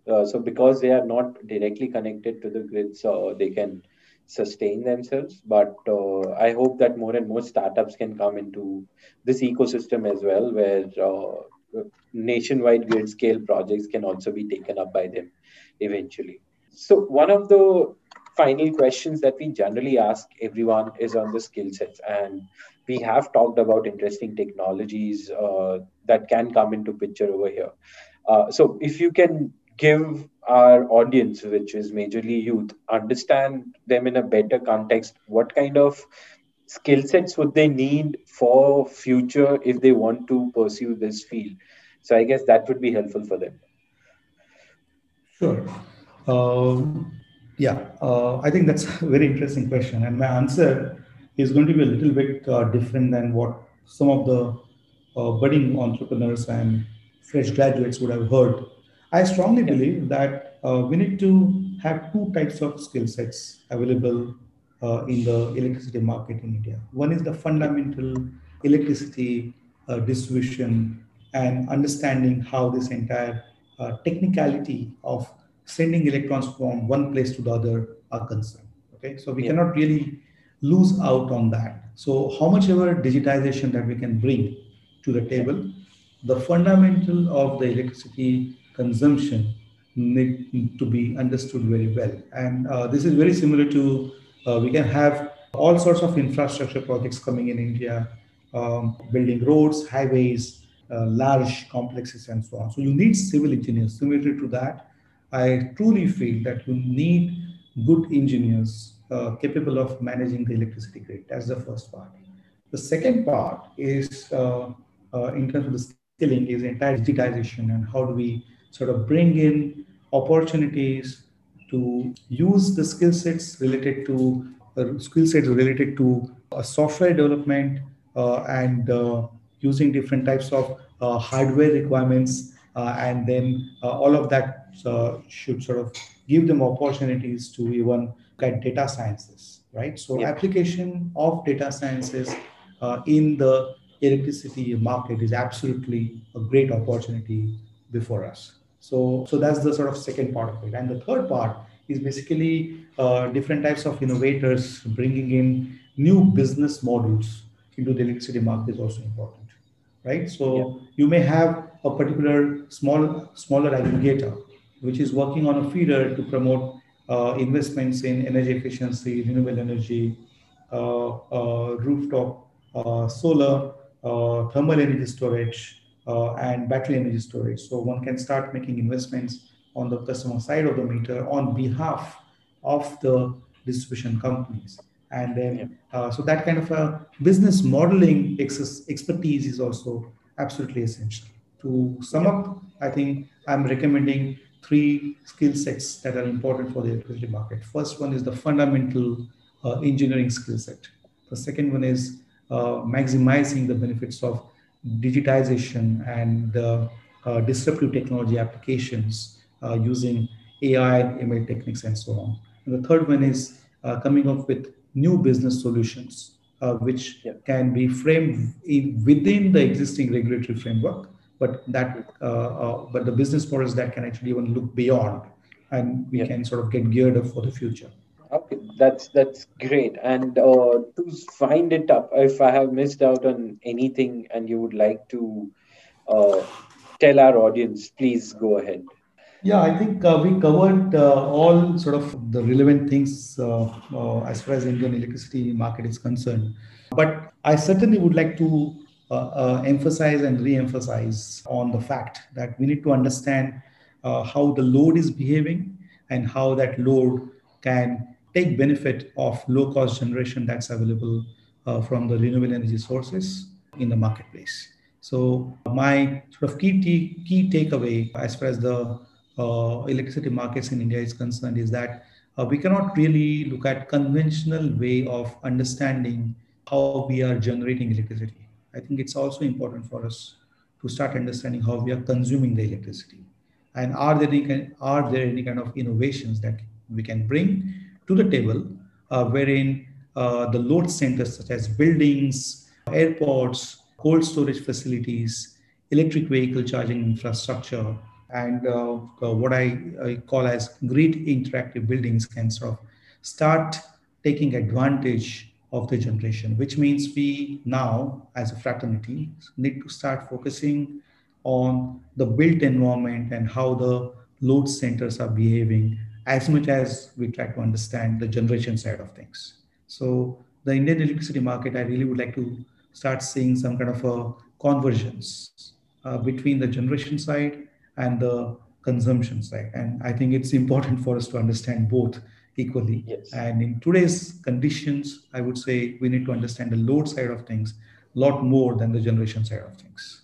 Uh, 0.08 0.24
so 0.24 0.38
because 0.40 0.80
they 0.80 0.90
are 0.90 1.04
not 1.04 1.46
directly 1.46 1.88
connected 1.88 2.42
to 2.42 2.50
the 2.50 2.60
grid, 2.60 2.96
so 2.96 3.34
they 3.38 3.50
can 3.50 3.82
sustain 4.26 4.82
themselves. 4.84 5.40
But 5.44 5.74
uh, 5.88 6.30
I 6.32 6.52
hope 6.52 6.78
that 6.80 6.98
more 6.98 7.14
and 7.16 7.28
more 7.28 7.42
startups 7.42 7.96
can 7.96 8.16
come 8.18 8.38
into 8.38 8.86
this 9.24 9.42
ecosystem 9.42 10.10
as 10.10 10.22
well, 10.22 10.52
where 10.52 10.86
uh, 11.02 11.82
nationwide 12.12 12.88
grid 12.88 13.08
scale 13.08 13.40
projects 13.40 13.86
can 13.86 14.04
also 14.04 14.32
be 14.32 14.48
taken 14.48 14.78
up 14.78 14.92
by 14.92 15.06
them 15.08 15.30
eventually. 15.80 16.40
So, 16.70 17.00
one 17.00 17.30
of 17.30 17.48
the 17.48 17.94
final 18.36 18.72
questions 18.72 19.20
that 19.22 19.34
we 19.40 19.48
generally 19.48 19.98
ask 19.98 20.28
everyone 20.40 20.92
is 20.98 21.16
on 21.16 21.32
the 21.32 21.40
skill 21.40 21.70
sets. 21.72 22.00
And 22.08 22.42
we 22.86 23.00
have 23.00 23.32
talked 23.32 23.58
about 23.58 23.86
interesting 23.86 24.36
technologies 24.36 25.30
uh, 25.30 25.78
that 26.06 26.28
can 26.28 26.52
come 26.52 26.74
into 26.74 26.92
picture 26.92 27.32
over 27.32 27.50
here. 27.50 27.70
Uh, 28.28 28.50
so, 28.50 28.78
if 28.80 29.00
you 29.00 29.12
can 29.12 29.52
give 29.76 30.28
our 30.48 30.84
audience, 30.90 31.42
which 31.42 31.74
is 31.74 31.92
majorly 31.92 32.42
youth, 32.42 32.72
understand 32.90 33.76
them 33.86 34.06
in 34.06 34.16
a 34.16 34.22
better 34.22 34.58
context. 34.58 35.16
What 35.26 35.54
kind 35.54 35.76
of 35.76 36.04
skill 36.66 37.02
sets 37.02 37.36
would 37.36 37.54
they 37.54 37.68
need 37.68 38.18
for 38.26 38.86
future 38.86 39.58
if 39.64 39.80
they 39.80 39.92
want 39.92 40.28
to 40.28 40.50
pursue 40.54 40.94
this 40.94 41.24
field? 41.24 41.56
So 42.02 42.16
I 42.16 42.24
guess 42.24 42.44
that 42.44 42.68
would 42.68 42.80
be 42.80 42.92
helpful 42.92 43.24
for 43.24 43.38
them. 43.38 43.60
Sure. 45.38 45.66
Um, 46.26 47.12
yeah, 47.58 47.88
uh, 48.00 48.38
I 48.40 48.50
think 48.50 48.66
that's 48.66 48.84
a 49.02 49.06
very 49.06 49.26
interesting 49.26 49.68
question, 49.68 50.04
and 50.04 50.18
my 50.18 50.26
answer 50.26 51.02
is 51.36 51.52
going 51.52 51.66
to 51.66 51.74
be 51.74 51.82
a 51.82 51.86
little 51.86 52.12
bit 52.12 52.48
uh, 52.48 52.64
different 52.64 53.10
than 53.12 53.32
what 53.32 53.60
some 53.84 54.08
of 54.10 54.26
the 54.26 54.58
uh, 55.20 55.30
budding 55.32 55.78
entrepreneurs 55.78 56.48
and 56.48 56.86
fresh 57.22 57.50
graduates 57.50 58.00
would 58.00 58.10
have 58.10 58.30
heard 58.30 58.64
I 59.12 59.22
strongly 59.22 59.62
believe 59.62 60.08
that 60.08 60.58
uh, 60.64 60.80
we 60.80 60.96
need 60.96 61.20
to 61.20 61.30
have 61.82 62.12
two 62.12 62.32
types 62.34 62.60
of 62.60 62.80
skill 62.80 63.06
sets 63.06 63.62
available 63.70 64.34
uh, 64.82 65.04
in 65.06 65.24
the 65.24 65.54
electricity 65.54 66.00
market 66.00 66.42
in 66.42 66.56
India. 66.56 66.80
One 66.90 67.12
is 67.12 67.22
the 67.22 67.32
fundamental 67.32 68.26
electricity 68.64 69.54
uh, 69.88 70.00
distribution 70.00 71.04
and 71.34 71.68
understanding 71.68 72.40
how 72.40 72.68
this 72.70 72.88
entire 72.88 73.44
uh, 73.78 73.98
technicality 74.04 74.92
of 75.04 75.32
sending 75.66 76.06
electrons 76.06 76.46
from 76.56 76.88
one 76.88 77.12
place 77.12 77.34
to 77.36 77.42
the 77.42 77.50
other 77.50 77.88
are 78.10 78.26
concerned. 78.26 78.68
Okay, 78.94 79.18
so 79.18 79.32
we 79.32 79.44
yeah. 79.44 79.50
cannot 79.50 79.74
really 79.76 80.20
lose 80.62 80.98
out 81.00 81.30
on 81.30 81.50
that. 81.50 81.84
So 81.94 82.34
how 82.40 82.48
much 82.48 82.68
ever 82.68 82.94
digitization 82.94 83.72
that 83.72 83.86
we 83.86 83.94
can 83.94 84.18
bring 84.18 84.56
to 85.02 85.12
the 85.12 85.22
table, 85.22 85.70
the 86.24 86.40
fundamental 86.40 87.36
of 87.36 87.60
the 87.60 87.66
electricity 87.66 88.58
consumption 88.74 89.54
need 89.96 90.78
to 90.78 90.86
be 90.86 91.16
understood 91.16 91.62
very 91.62 91.88
well. 91.88 92.12
And 92.32 92.66
uh, 92.66 92.86
this 92.86 93.04
is 93.04 93.14
very 93.14 93.32
similar 93.32 93.64
to 93.70 94.12
uh, 94.46 94.60
we 94.60 94.70
can 94.70 94.84
have 94.84 95.32
all 95.54 95.78
sorts 95.78 96.02
of 96.02 96.18
infrastructure 96.18 96.80
projects 96.80 97.18
coming 97.18 97.48
in 97.48 97.58
India, 97.58 98.08
um, 98.54 98.96
building 99.12 99.44
roads, 99.44 99.88
highways, 99.88 100.66
uh, 100.90 101.06
large 101.06 101.68
complexes, 101.68 102.28
and 102.28 102.44
so 102.44 102.58
on. 102.58 102.70
So 102.70 102.80
you 102.80 102.94
need 102.94 103.14
civil 103.14 103.52
engineers. 103.52 103.98
Similar 103.98 104.22
to 104.22 104.48
that, 104.48 104.90
I 105.36 105.72
truly 105.76 106.06
feel 106.08 106.42
that 106.44 106.66
you 106.66 106.74
need 106.74 107.24
good 107.86 108.04
engineers 108.10 108.94
uh, 109.10 109.36
capable 109.36 109.78
of 109.78 110.00
managing 110.00 110.44
the 110.44 110.54
electricity 110.54 111.00
grid. 111.00 111.24
That's 111.28 111.48
the 111.48 111.56
first 111.56 111.92
part. 111.92 112.08
The 112.70 112.78
second 112.78 113.24
part 113.24 113.68
is 113.76 114.32
uh, 114.32 114.70
uh, 115.12 115.34
in 115.34 115.52
terms 115.52 115.66
of 115.66 115.72
the 115.72 115.84
skilling 116.18 116.46
is 116.46 116.62
entire 116.62 116.98
digitization 116.98 117.70
and 117.74 117.86
how 117.92 118.04
do 118.06 118.14
we 118.14 118.46
sort 118.70 118.90
of 118.90 119.06
bring 119.06 119.36
in 119.38 119.84
opportunities 120.12 121.22
to 121.70 122.14
use 122.28 122.74
the 122.74 122.84
skill 122.84 123.12
sets 123.12 123.60
related 123.60 124.06
to 124.06 124.46
uh, 124.76 124.98
skill 124.98 125.26
sets 125.26 125.46
related 125.46 125.96
to 125.96 126.30
uh, 126.52 126.62
software 126.62 127.12
development 127.12 127.80
uh, 128.14 128.42
and 128.44 128.90
using 129.60 129.92
different 129.92 130.24
types 130.24 130.52
of 130.52 130.78
hardware 131.00 131.72
requirements 131.72 132.52
and 132.74 133.26
then 133.26 133.70
all 133.82 134.14
of 134.14 134.28
that 134.28 134.65
uh, 134.84 135.18
should 135.28 135.62
sort 135.62 135.78
of 135.78 135.92
give 136.28 136.46
them 136.46 136.62
opportunities 136.62 137.50
to 137.52 137.72
even 137.72 138.12
get 138.38 138.60
data 138.60 138.88
sciences, 138.88 139.60
right? 139.72 139.98
So 139.98 140.20
yeah. 140.20 140.28
application 140.28 141.12
of 141.16 141.44
data 141.44 141.72
sciences 141.72 142.34
uh, 142.80 143.00
in 143.06 143.36
the 143.36 143.74
electricity 144.00 144.74
market 144.74 145.22
is 145.22 145.32
absolutely 145.32 146.20
a 146.34 146.40
great 146.40 146.70
opportunity 146.70 147.58
before 147.92 148.24
us. 148.24 148.56
So, 148.80 149.26
so 149.28 149.38
that's 149.38 149.60
the 149.60 149.72
sort 149.72 149.88
of 149.88 149.96
second 149.96 150.32
part 150.32 150.50
of 150.50 150.62
it. 150.64 150.74
And 150.74 150.88
the 150.88 151.00
third 151.00 151.28
part 151.28 151.56
is 151.88 151.98
basically 151.98 152.86
uh, 152.98 153.28
different 153.28 153.62
types 153.62 153.86
of 153.86 154.02
innovators 154.02 154.80
bringing 154.80 155.30
in 155.30 155.78
new 155.96 156.24
business 156.24 156.82
models 156.82 157.42
into 157.76 157.92
the 157.92 158.00
electricity 158.00 158.40
market 158.40 158.74
is 158.74 158.80
also 158.80 159.02
important, 159.02 159.48
right? 160.04 160.28
So 160.30 160.56
yeah. 160.56 160.88
you 160.96 161.06
may 161.06 161.20
have 161.20 161.70
a 161.84 161.90
particular 161.96 162.68
small 162.68 163.30
smaller 163.34 163.70
aggregator 163.70 164.45
which 164.80 164.98
is 164.98 165.12
working 165.12 165.46
on 165.46 165.66
a 165.66 165.70
feeder 165.70 166.14
to 166.14 166.22
promote 166.22 166.80
uh, 167.08 167.36
investments 167.38 168.02
in 168.02 168.26
energy 168.26 168.52
efficiency, 168.52 169.22
renewable 169.22 169.58
energy, 169.58 170.18
uh, 170.72 171.16
uh 171.30 171.76
rooftop 171.76 172.48
uh, 172.74 173.08
solar, 173.08 173.72
uh, 174.04 174.48
thermal 174.48 174.80
energy 174.80 175.06
storage, 175.06 175.82
and 176.06 176.68
battery 176.68 176.96
energy 176.96 177.18
storage. 177.18 177.60
So 177.60 177.78
one 177.78 178.02
can 178.02 178.18
start 178.18 178.52
making 178.54 178.78
investments 178.78 179.48
on 179.74 179.88
the 179.88 179.98
customer 179.98 180.40
side 180.40 180.66
of 180.66 180.76
the 180.76 180.84
meter 180.84 181.28
on 181.28 181.54
behalf 181.54 182.16
of 182.62 182.98
the 183.00 183.34
distribution 183.64 184.20
companies. 184.20 184.78
And 185.10 185.36
then, 185.36 185.56
yeah. 185.56 185.98
uh, 185.98 186.10
so 186.10 186.22
that 186.22 186.44
kind 186.44 186.58
of 186.58 186.70
a 186.70 187.06
business 187.22 187.62
modeling 187.62 188.36
ex- 188.40 188.88
expertise 188.88 189.46
is 189.46 189.60
also 189.60 190.12
absolutely 190.38 190.82
essential. 190.82 191.28
To 191.62 191.96
sum 192.00 192.24
yeah. 192.24 192.30
up, 192.30 192.62
I 192.80 192.90
think 192.90 193.28
I'm 193.46 193.64
recommending 193.64 194.38
three 194.66 195.16
skill 195.24 195.54
sets 195.54 195.98
that 195.98 196.16
are 196.16 196.24
important 196.24 196.72
for 196.72 196.82
the 196.82 196.90
electricity 196.90 197.28
market. 197.28 197.64
First 197.64 198.00
one 198.00 198.12
is 198.12 198.24
the 198.24 198.32
fundamental 198.32 199.16
uh, 199.64 199.80
engineering 199.80 200.30
skill 200.30 200.58
set. 200.58 200.88
The 201.30 201.36
second 201.36 201.72
one 201.72 201.84
is 201.84 202.18
uh, 202.50 202.82
maximizing 202.96 203.66
the 203.68 203.74
benefits 203.74 204.22
of 204.22 204.44
digitization 205.00 206.06
and 206.06 206.56
uh, 206.56 206.88
uh 207.24 207.40
disruptive 207.40 207.92
technology 207.92 208.38
applications 208.38 209.38
uh, 209.62 209.74
using 209.74 210.28
AI, 210.62 211.02
ML 211.28 211.46
techniques, 211.46 211.82
and 211.84 211.98
so 211.98 212.12
on. 212.12 212.38
And 212.64 212.82
the 212.82 212.88
third 212.88 213.08
one 213.08 213.22
is 213.24 213.60
uh, 213.82 214.00
coming 214.00 214.28
up 214.28 214.48
with 214.48 214.72
new 214.94 215.18
business 215.18 215.60
solutions, 215.60 216.32
which 216.80 217.20
yeah. 217.24 217.32
can 217.44 217.72
be 217.72 217.88
framed 217.88 218.54
in, 218.64 219.02
within 219.04 219.52
the 219.52 219.62
existing 219.62 220.12
regulatory 220.12 220.58
framework, 220.58 221.08
but 221.38 221.62
that 221.68 222.06
but 222.20 223.04
the 223.04 223.12
business 223.12 223.50
models 223.50 223.74
that 223.74 223.92
can 223.92 224.04
actually 224.04 224.30
even 224.30 224.54
look 224.54 224.74
beyond, 224.74 225.22
and 225.70 226.10
we 226.10 226.18
yeah. 226.18 226.26
can 226.26 226.44
sort 226.44 226.64
of 226.64 226.70
get 226.70 226.90
geared 226.90 227.16
up 227.16 227.26
for 227.26 227.42
the 227.42 227.50
future. 227.50 227.90
Okay, 228.32 228.58
that's 228.76 229.08
that's 229.08 229.46
great. 229.60 229.96
And 230.02 230.38
uh, 230.38 230.82
to 230.96 231.10
find 231.38 231.72
it 231.72 231.90
up, 231.90 232.10
if 232.12 232.40
I 232.40 232.50
have 232.50 232.72
missed 232.72 233.02
out 233.02 233.24
on 233.24 233.58
anything 233.64 234.26
and 234.32 234.48
you 234.48 234.58
would 234.60 234.74
like 234.74 235.08
to 235.10 235.50
uh, 236.08 236.42
tell 236.98 237.20
our 237.20 237.36
audience, 237.36 237.88
please 237.88 238.32
go 238.32 238.58
ahead. 238.58 238.84
Yeah, 239.42 239.62
I 239.62 239.76
think 239.78 240.04
uh, 240.04 240.20
we 240.24 240.40
covered 240.40 240.94
uh, 240.94 241.28
all 241.28 241.78
sort 241.78 241.94
of 241.94 242.32
the 242.32 242.42
relevant 242.42 242.90
things 242.90 243.38
uh, 243.38 243.66
uh, 243.94 244.24
as 244.24 244.42
far 244.42 244.54
as 244.54 244.66
Indian 244.66 244.94
electricity 244.94 245.52
market 245.52 245.86
is 245.86 245.98
concerned. 245.98 246.54
But 246.90 247.32
I 247.44 247.54
certainly 247.54 247.98
would 247.98 248.14
like 248.14 248.36
to 248.38 248.74
emphasize 249.10 250.22
and 250.22 250.40
re-emphasize 250.40 251.42
on 251.46 251.70
the 251.70 251.80
fact 251.80 252.20
that 252.34 252.58
we 252.58 252.66
need 252.66 252.82
to 252.82 252.92
understand 252.92 253.62
how 254.02 254.52
the 254.56 254.62
load 254.62 254.96
is 254.96 255.10
behaving 255.10 255.76
and 256.10 256.28
how 256.28 256.54
that 256.54 256.78
load 256.78 257.28
can 257.62 258.16
take 258.34 258.58
benefit 258.58 259.12
of 259.16 259.42
low 259.48 259.72
cost 259.72 260.00
generation 260.00 260.46
that's 260.46 260.70
available 260.70 261.24
uh, 261.66 261.80
from 261.80 262.06
the 262.06 262.16
renewable 262.16 262.52
energy 262.52 262.78
sources 262.78 263.48
in 263.78 263.88
the 263.88 263.96
marketplace. 263.96 264.68
So 265.00 265.56
my 265.66 266.22
sort 266.30 266.52
of 266.52 266.58
key, 266.58 266.80
t- 266.82 267.24
key 267.26 267.50
takeaway 267.50 268.14
as 268.14 268.36
far 268.36 268.48
as 268.48 268.58
the 268.60 269.00
uh, 269.38 269.84
electricity 269.86 270.30
markets 270.30 270.70
in 270.72 270.80
India 270.80 270.98
is 270.98 271.12
concerned 271.12 271.58
is 271.58 271.70
that 271.70 272.04
uh, 272.38 272.44
we 272.44 272.58
cannot 272.58 272.96
really 272.96 273.44
look 273.44 273.66
at 273.66 273.88
conventional 273.88 274.70
way 274.78 275.06
of 275.06 275.34
understanding 275.42 276.34
how 276.68 277.06
we 277.08 277.22
are 277.22 277.38
generating 277.38 277.90
electricity. 277.90 278.45
I 278.76 278.80
think 278.80 279.00
it's 279.00 279.16
also 279.16 279.40
important 279.44 279.86
for 279.86 280.04
us 280.04 280.36
to 280.82 280.88
start 280.88 281.16
understanding 281.16 281.62
how 281.62 281.76
we 281.76 281.92
are 281.92 282.00
consuming 282.02 282.54
the 282.54 282.64
electricity, 282.64 283.20
and 283.74 283.94
are 283.94 284.18
there 284.18 284.28
any, 284.28 284.70
are 284.80 285.10
there 285.10 285.26
any 285.26 285.42
kind 285.42 285.58
of 285.58 285.76
innovations 285.76 286.40
that 286.42 286.60
we 286.94 287.02
can 287.02 287.26
bring 287.26 287.72
to 288.06 288.14
the 288.14 288.24
table, 288.24 288.66
uh, 289.10 289.24
wherein 289.24 289.86
uh, 290.14 290.50
the 290.50 290.58
load 290.58 290.90
centers 290.90 291.36
such 291.36 291.50
as 291.50 291.68
buildings, 291.68 292.70
airports, 292.92 293.82
cold 293.96 294.24
storage 294.24 294.64
facilities, 294.64 295.58
electric 295.90 296.24
vehicle 296.28 296.62
charging 296.62 297.02
infrastructure, 297.02 297.96
and 298.30 298.66
uh, 298.66 298.94
what 299.20 299.52
I, 299.52 299.78
I, 300.04 300.16
call 300.26 300.46
as 300.46 300.76
grid 300.86 301.14
interactive 301.14 301.86
buildings 301.86 302.26
can 302.26 302.50
sort 302.50 302.72
of 302.72 302.78
start 303.22 303.76
taking 304.24 304.54
advantage 304.54 305.52
of 305.72 305.88
the 305.88 305.98
generation, 305.98 306.56
which 306.56 306.78
means 306.78 307.14
we 307.14 307.60
now, 307.64 308.28
as 308.34 308.52
a 308.52 308.56
fraternity, 308.56 309.30
need 309.56 309.82
to 309.82 309.88
start 309.88 310.28
focusing 310.28 311.00
on 311.44 312.00
the 312.16 312.26
built 312.26 312.62
environment 312.62 313.32
and 313.32 313.48
how 313.50 313.74
the 313.74 314.12
load 314.40 314.68
centers 314.68 315.20
are 315.20 315.28
behaving 315.28 315.98
as 316.26 316.48
much 316.48 316.68
as 316.68 317.10
we 317.16 317.28
try 317.28 317.46
to 317.46 317.60
understand 317.60 318.20
the 318.20 318.26
generation 318.26 318.76
side 318.76 319.00
of 319.00 319.10
things. 319.12 319.58
So 319.86 320.38
the 320.64 320.72
Indian 320.74 321.00
electricity 321.02 321.40
market, 321.40 321.76
I 321.76 321.82
really 321.82 322.04
would 322.04 322.18
like 322.18 322.34
to 322.34 322.58
start 322.92 323.22
seeing 323.22 323.54
some 323.56 323.78
kind 323.78 323.90
of 323.90 324.04
a 324.04 324.32
convergence 324.58 325.72
uh, 326.04 326.18
between 326.18 326.58
the 326.58 326.66
generation 326.66 327.18
side 327.18 327.68
and 327.96 328.18
the 328.18 328.56
consumption 328.82 329.42
side. 329.42 329.70
And 329.74 330.02
I 330.02 330.12
think 330.12 330.32
it's 330.32 330.52
important 330.52 331.00
for 331.00 331.16
us 331.16 331.28
to 331.28 331.38
understand 331.38 331.88
both 331.88 332.20
equally. 332.56 333.04
Yes. 333.06 333.32
And 333.32 333.62
in 333.62 333.80
today's 333.80 334.40
conditions, 334.42 335.26
I 335.32 335.40
would 335.40 335.58
say 335.58 335.98
we 336.00 336.08
need 336.08 336.24
to 336.26 336.32
understand 336.32 336.70
the 336.70 336.76
load 336.76 337.08
side 337.08 337.30
of 337.30 337.46
things 337.46 337.74
a 338.14 338.18
lot 338.18 338.42
more 338.42 338.76
than 338.76 338.92
the 338.92 339.00
generation 339.00 339.44
side 339.44 339.60
of 339.60 339.76
things. 339.76 340.22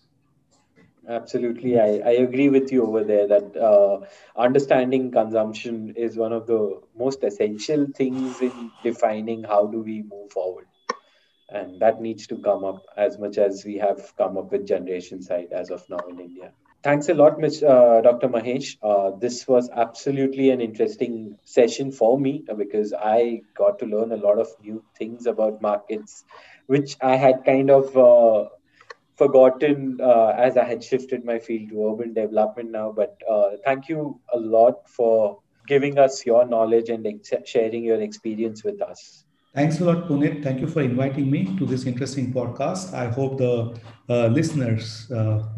Absolutely, 1.08 1.80
I, 1.80 2.00
I 2.04 2.12
agree 2.22 2.48
with 2.48 2.70
you 2.70 2.86
over 2.86 3.02
there 3.02 3.26
that 3.26 3.56
uh, 3.56 4.06
understanding 4.36 5.10
consumption 5.10 5.92
is 5.96 6.16
one 6.16 6.32
of 6.32 6.46
the 6.46 6.80
most 6.96 7.24
essential 7.24 7.88
things 7.96 8.40
in 8.40 8.70
defining 8.84 9.42
how 9.42 9.66
do 9.66 9.80
we 9.80 10.04
move 10.04 10.30
forward, 10.30 10.66
and 11.48 11.80
that 11.80 12.00
needs 12.00 12.28
to 12.28 12.36
come 12.36 12.64
up 12.64 12.84
as 12.96 13.18
much 13.18 13.36
as 13.36 13.64
we 13.64 13.76
have 13.78 14.16
come 14.16 14.36
up 14.36 14.52
with 14.52 14.64
generation 14.64 15.20
side 15.20 15.48
as 15.50 15.70
of 15.70 15.82
now 15.90 15.98
in 16.08 16.20
India. 16.20 16.52
Thanks 16.82 17.08
a 17.08 17.14
lot, 17.14 17.38
Ms. 17.38 17.62
Uh, 17.62 18.00
Dr. 18.02 18.28
Mahesh. 18.28 18.76
Uh, 18.82 19.16
this 19.16 19.46
was 19.46 19.70
absolutely 19.70 20.50
an 20.50 20.60
interesting 20.60 21.38
session 21.44 21.92
for 21.92 22.18
me 22.18 22.44
uh, 22.48 22.54
because 22.54 22.92
I 22.92 23.42
got 23.56 23.78
to 23.80 23.86
learn 23.86 24.10
a 24.10 24.16
lot 24.16 24.40
of 24.40 24.48
new 24.60 24.82
things 24.98 25.26
about 25.26 25.62
markets, 25.62 26.24
which 26.66 26.96
I 27.00 27.14
had 27.14 27.44
kind 27.44 27.70
of 27.70 27.96
uh, 27.96 28.48
forgotten 29.14 30.00
uh, 30.02 30.34
as 30.36 30.56
I 30.56 30.64
had 30.64 30.82
shifted 30.82 31.24
my 31.24 31.38
field 31.38 31.70
to 31.70 31.92
urban 31.92 32.14
development 32.14 32.72
now. 32.72 32.90
But 32.90 33.16
uh, 33.30 33.50
thank 33.64 33.88
you 33.88 34.20
a 34.34 34.38
lot 34.38 34.88
for 34.88 35.38
giving 35.68 36.00
us 36.00 36.26
your 36.26 36.44
knowledge 36.48 36.88
and 36.88 37.06
ex- 37.06 37.48
sharing 37.48 37.84
your 37.84 38.00
experience 38.00 38.64
with 38.64 38.82
us. 38.82 39.24
Thanks 39.54 39.80
a 39.80 39.84
lot, 39.84 40.08
Puneet. 40.08 40.42
Thank 40.42 40.60
you 40.60 40.66
for 40.66 40.80
inviting 40.80 41.30
me 41.30 41.56
to 41.58 41.66
this 41.66 41.84
interesting 41.84 42.32
podcast. 42.32 42.94
I 42.94 43.08
hope 43.08 43.36
the 43.36 43.78
listeners 44.08 45.06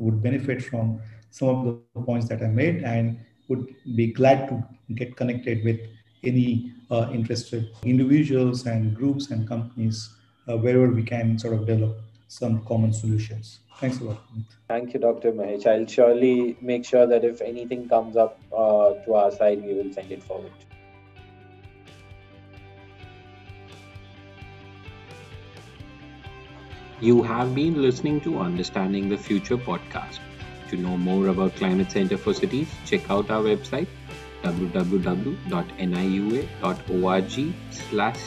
would 0.01 0.20
benefit 0.20 0.62
from 0.62 1.01
some 1.35 1.49
of 1.49 1.64
the 1.66 2.01
points 2.03 2.28
that 2.28 2.41
I 2.43 2.47
made 2.47 2.85
and 2.85 3.18
would 3.49 3.66
be 3.97 4.07
glad 4.12 4.49
to 4.49 4.62
get 4.95 5.16
connected 5.16 5.64
with 5.64 5.80
any 6.22 6.72
uh, 6.93 7.11
interested 7.12 7.70
individuals 7.82 8.66
and 8.66 8.95
groups 8.95 9.30
and 9.30 9.49
companies 9.49 10.14
uh, 10.49 10.57
wherever 10.57 10.89
we 10.89 11.03
can 11.03 11.37
sort 11.39 11.55
of 11.55 11.66
develop 11.66 11.97
some 12.28 12.64
common 12.66 12.93
solutions. 12.93 13.59
Thanks 13.80 13.99
a 14.01 14.05
lot. 14.05 14.20
Thank 14.68 14.95
you, 14.95 15.01
Dr. 15.01 15.32
Mahesh. 15.32 15.66
I'll 15.66 15.87
surely 15.87 16.57
make 16.61 16.85
sure 16.85 17.07
that 17.07 17.24
if 17.24 17.41
anything 17.41 17.89
comes 17.89 18.16
up 18.16 18.39
uh, 18.57 18.95
to 19.05 19.14
our 19.14 19.32
side, 19.32 19.64
we 19.64 19.74
will 19.74 19.93
send 19.93 20.12
it 20.12 20.22
forward. 20.22 20.53
You 27.01 27.24
have 27.24 27.57
been 27.57 27.82
listening 27.82 28.20
to 28.20 28.39
Understanding 28.39 29.09
the 29.09 29.18
Future 29.18 29.59
podcast. 29.59 30.20
To 30.71 30.77
know 30.77 30.97
more 30.97 31.29
about 31.29 31.57
Climate 31.57 31.91
Center 31.91 32.17
for 32.17 32.35
Cities, 32.35 32.69
check 32.87 33.11
out 33.11 33.31
our 33.31 33.43
website 33.43 33.89
www.niua.org 34.43 35.45
slash 37.71 38.19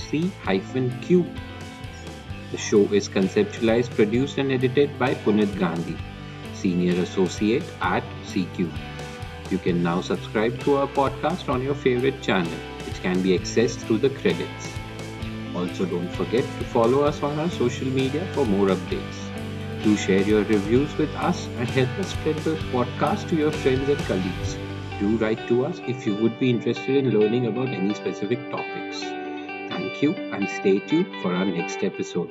the 2.49 2.57
show 2.57 2.83
is 2.93 3.09
conceptualized, 3.09 3.89
produced, 3.91 4.37
and 4.37 4.53
edited 4.53 4.97
by 4.97 5.15
Punit 5.15 5.59
Gandhi, 5.59 5.97
Senior 6.53 7.01
Associate 7.01 7.63
at 7.81 8.03
C-Cube. 8.23 8.71
You 9.51 9.57
can 9.57 9.83
now 9.83 9.99
subscribe 9.99 10.57
to 10.61 10.77
our 10.77 10.87
podcast 10.87 11.49
on 11.49 11.61
your 11.61 11.75
favorite 11.75 12.21
channel, 12.21 12.59
which 12.85 13.01
can 13.01 13.21
be 13.21 13.37
accessed 13.37 13.79
through 13.79 13.97
the 13.97 14.11
credits. 14.11 14.69
Also, 15.55 15.85
don't 15.85 16.09
forget 16.09 16.43
to 16.59 16.65
follow 16.65 17.03
us 17.03 17.21
on 17.21 17.37
our 17.37 17.49
social 17.49 17.87
media 17.87 18.25
for 18.33 18.45
more 18.45 18.67
updates. 18.67 19.26
Do 19.83 19.95
share 19.95 20.21
your 20.21 20.43
reviews 20.43 20.95
with 20.97 21.13
us 21.15 21.47
and 21.57 21.69
help 21.69 21.89
us 21.99 22.09
spread 22.09 22.37
the 22.37 22.55
podcast 22.71 23.29
to 23.29 23.35
your 23.35 23.51
friends 23.51 23.89
and 23.89 23.99
colleagues. 23.99 24.57
Do 24.99 25.17
write 25.17 25.47
to 25.47 25.65
us 25.65 25.79
if 25.87 26.05
you 26.05 26.15
would 26.21 26.39
be 26.39 26.49
interested 26.49 26.97
in 26.97 27.11
learning 27.11 27.45
about 27.47 27.69
any 27.69 27.93
specific 27.93 28.39
topics. 28.49 29.01
Thank 29.69 30.01
you 30.01 30.13
and 30.13 30.49
stay 30.49 30.79
tuned 30.79 31.21
for 31.21 31.33
our 31.33 31.45
next 31.45 31.83
episode. 31.83 32.29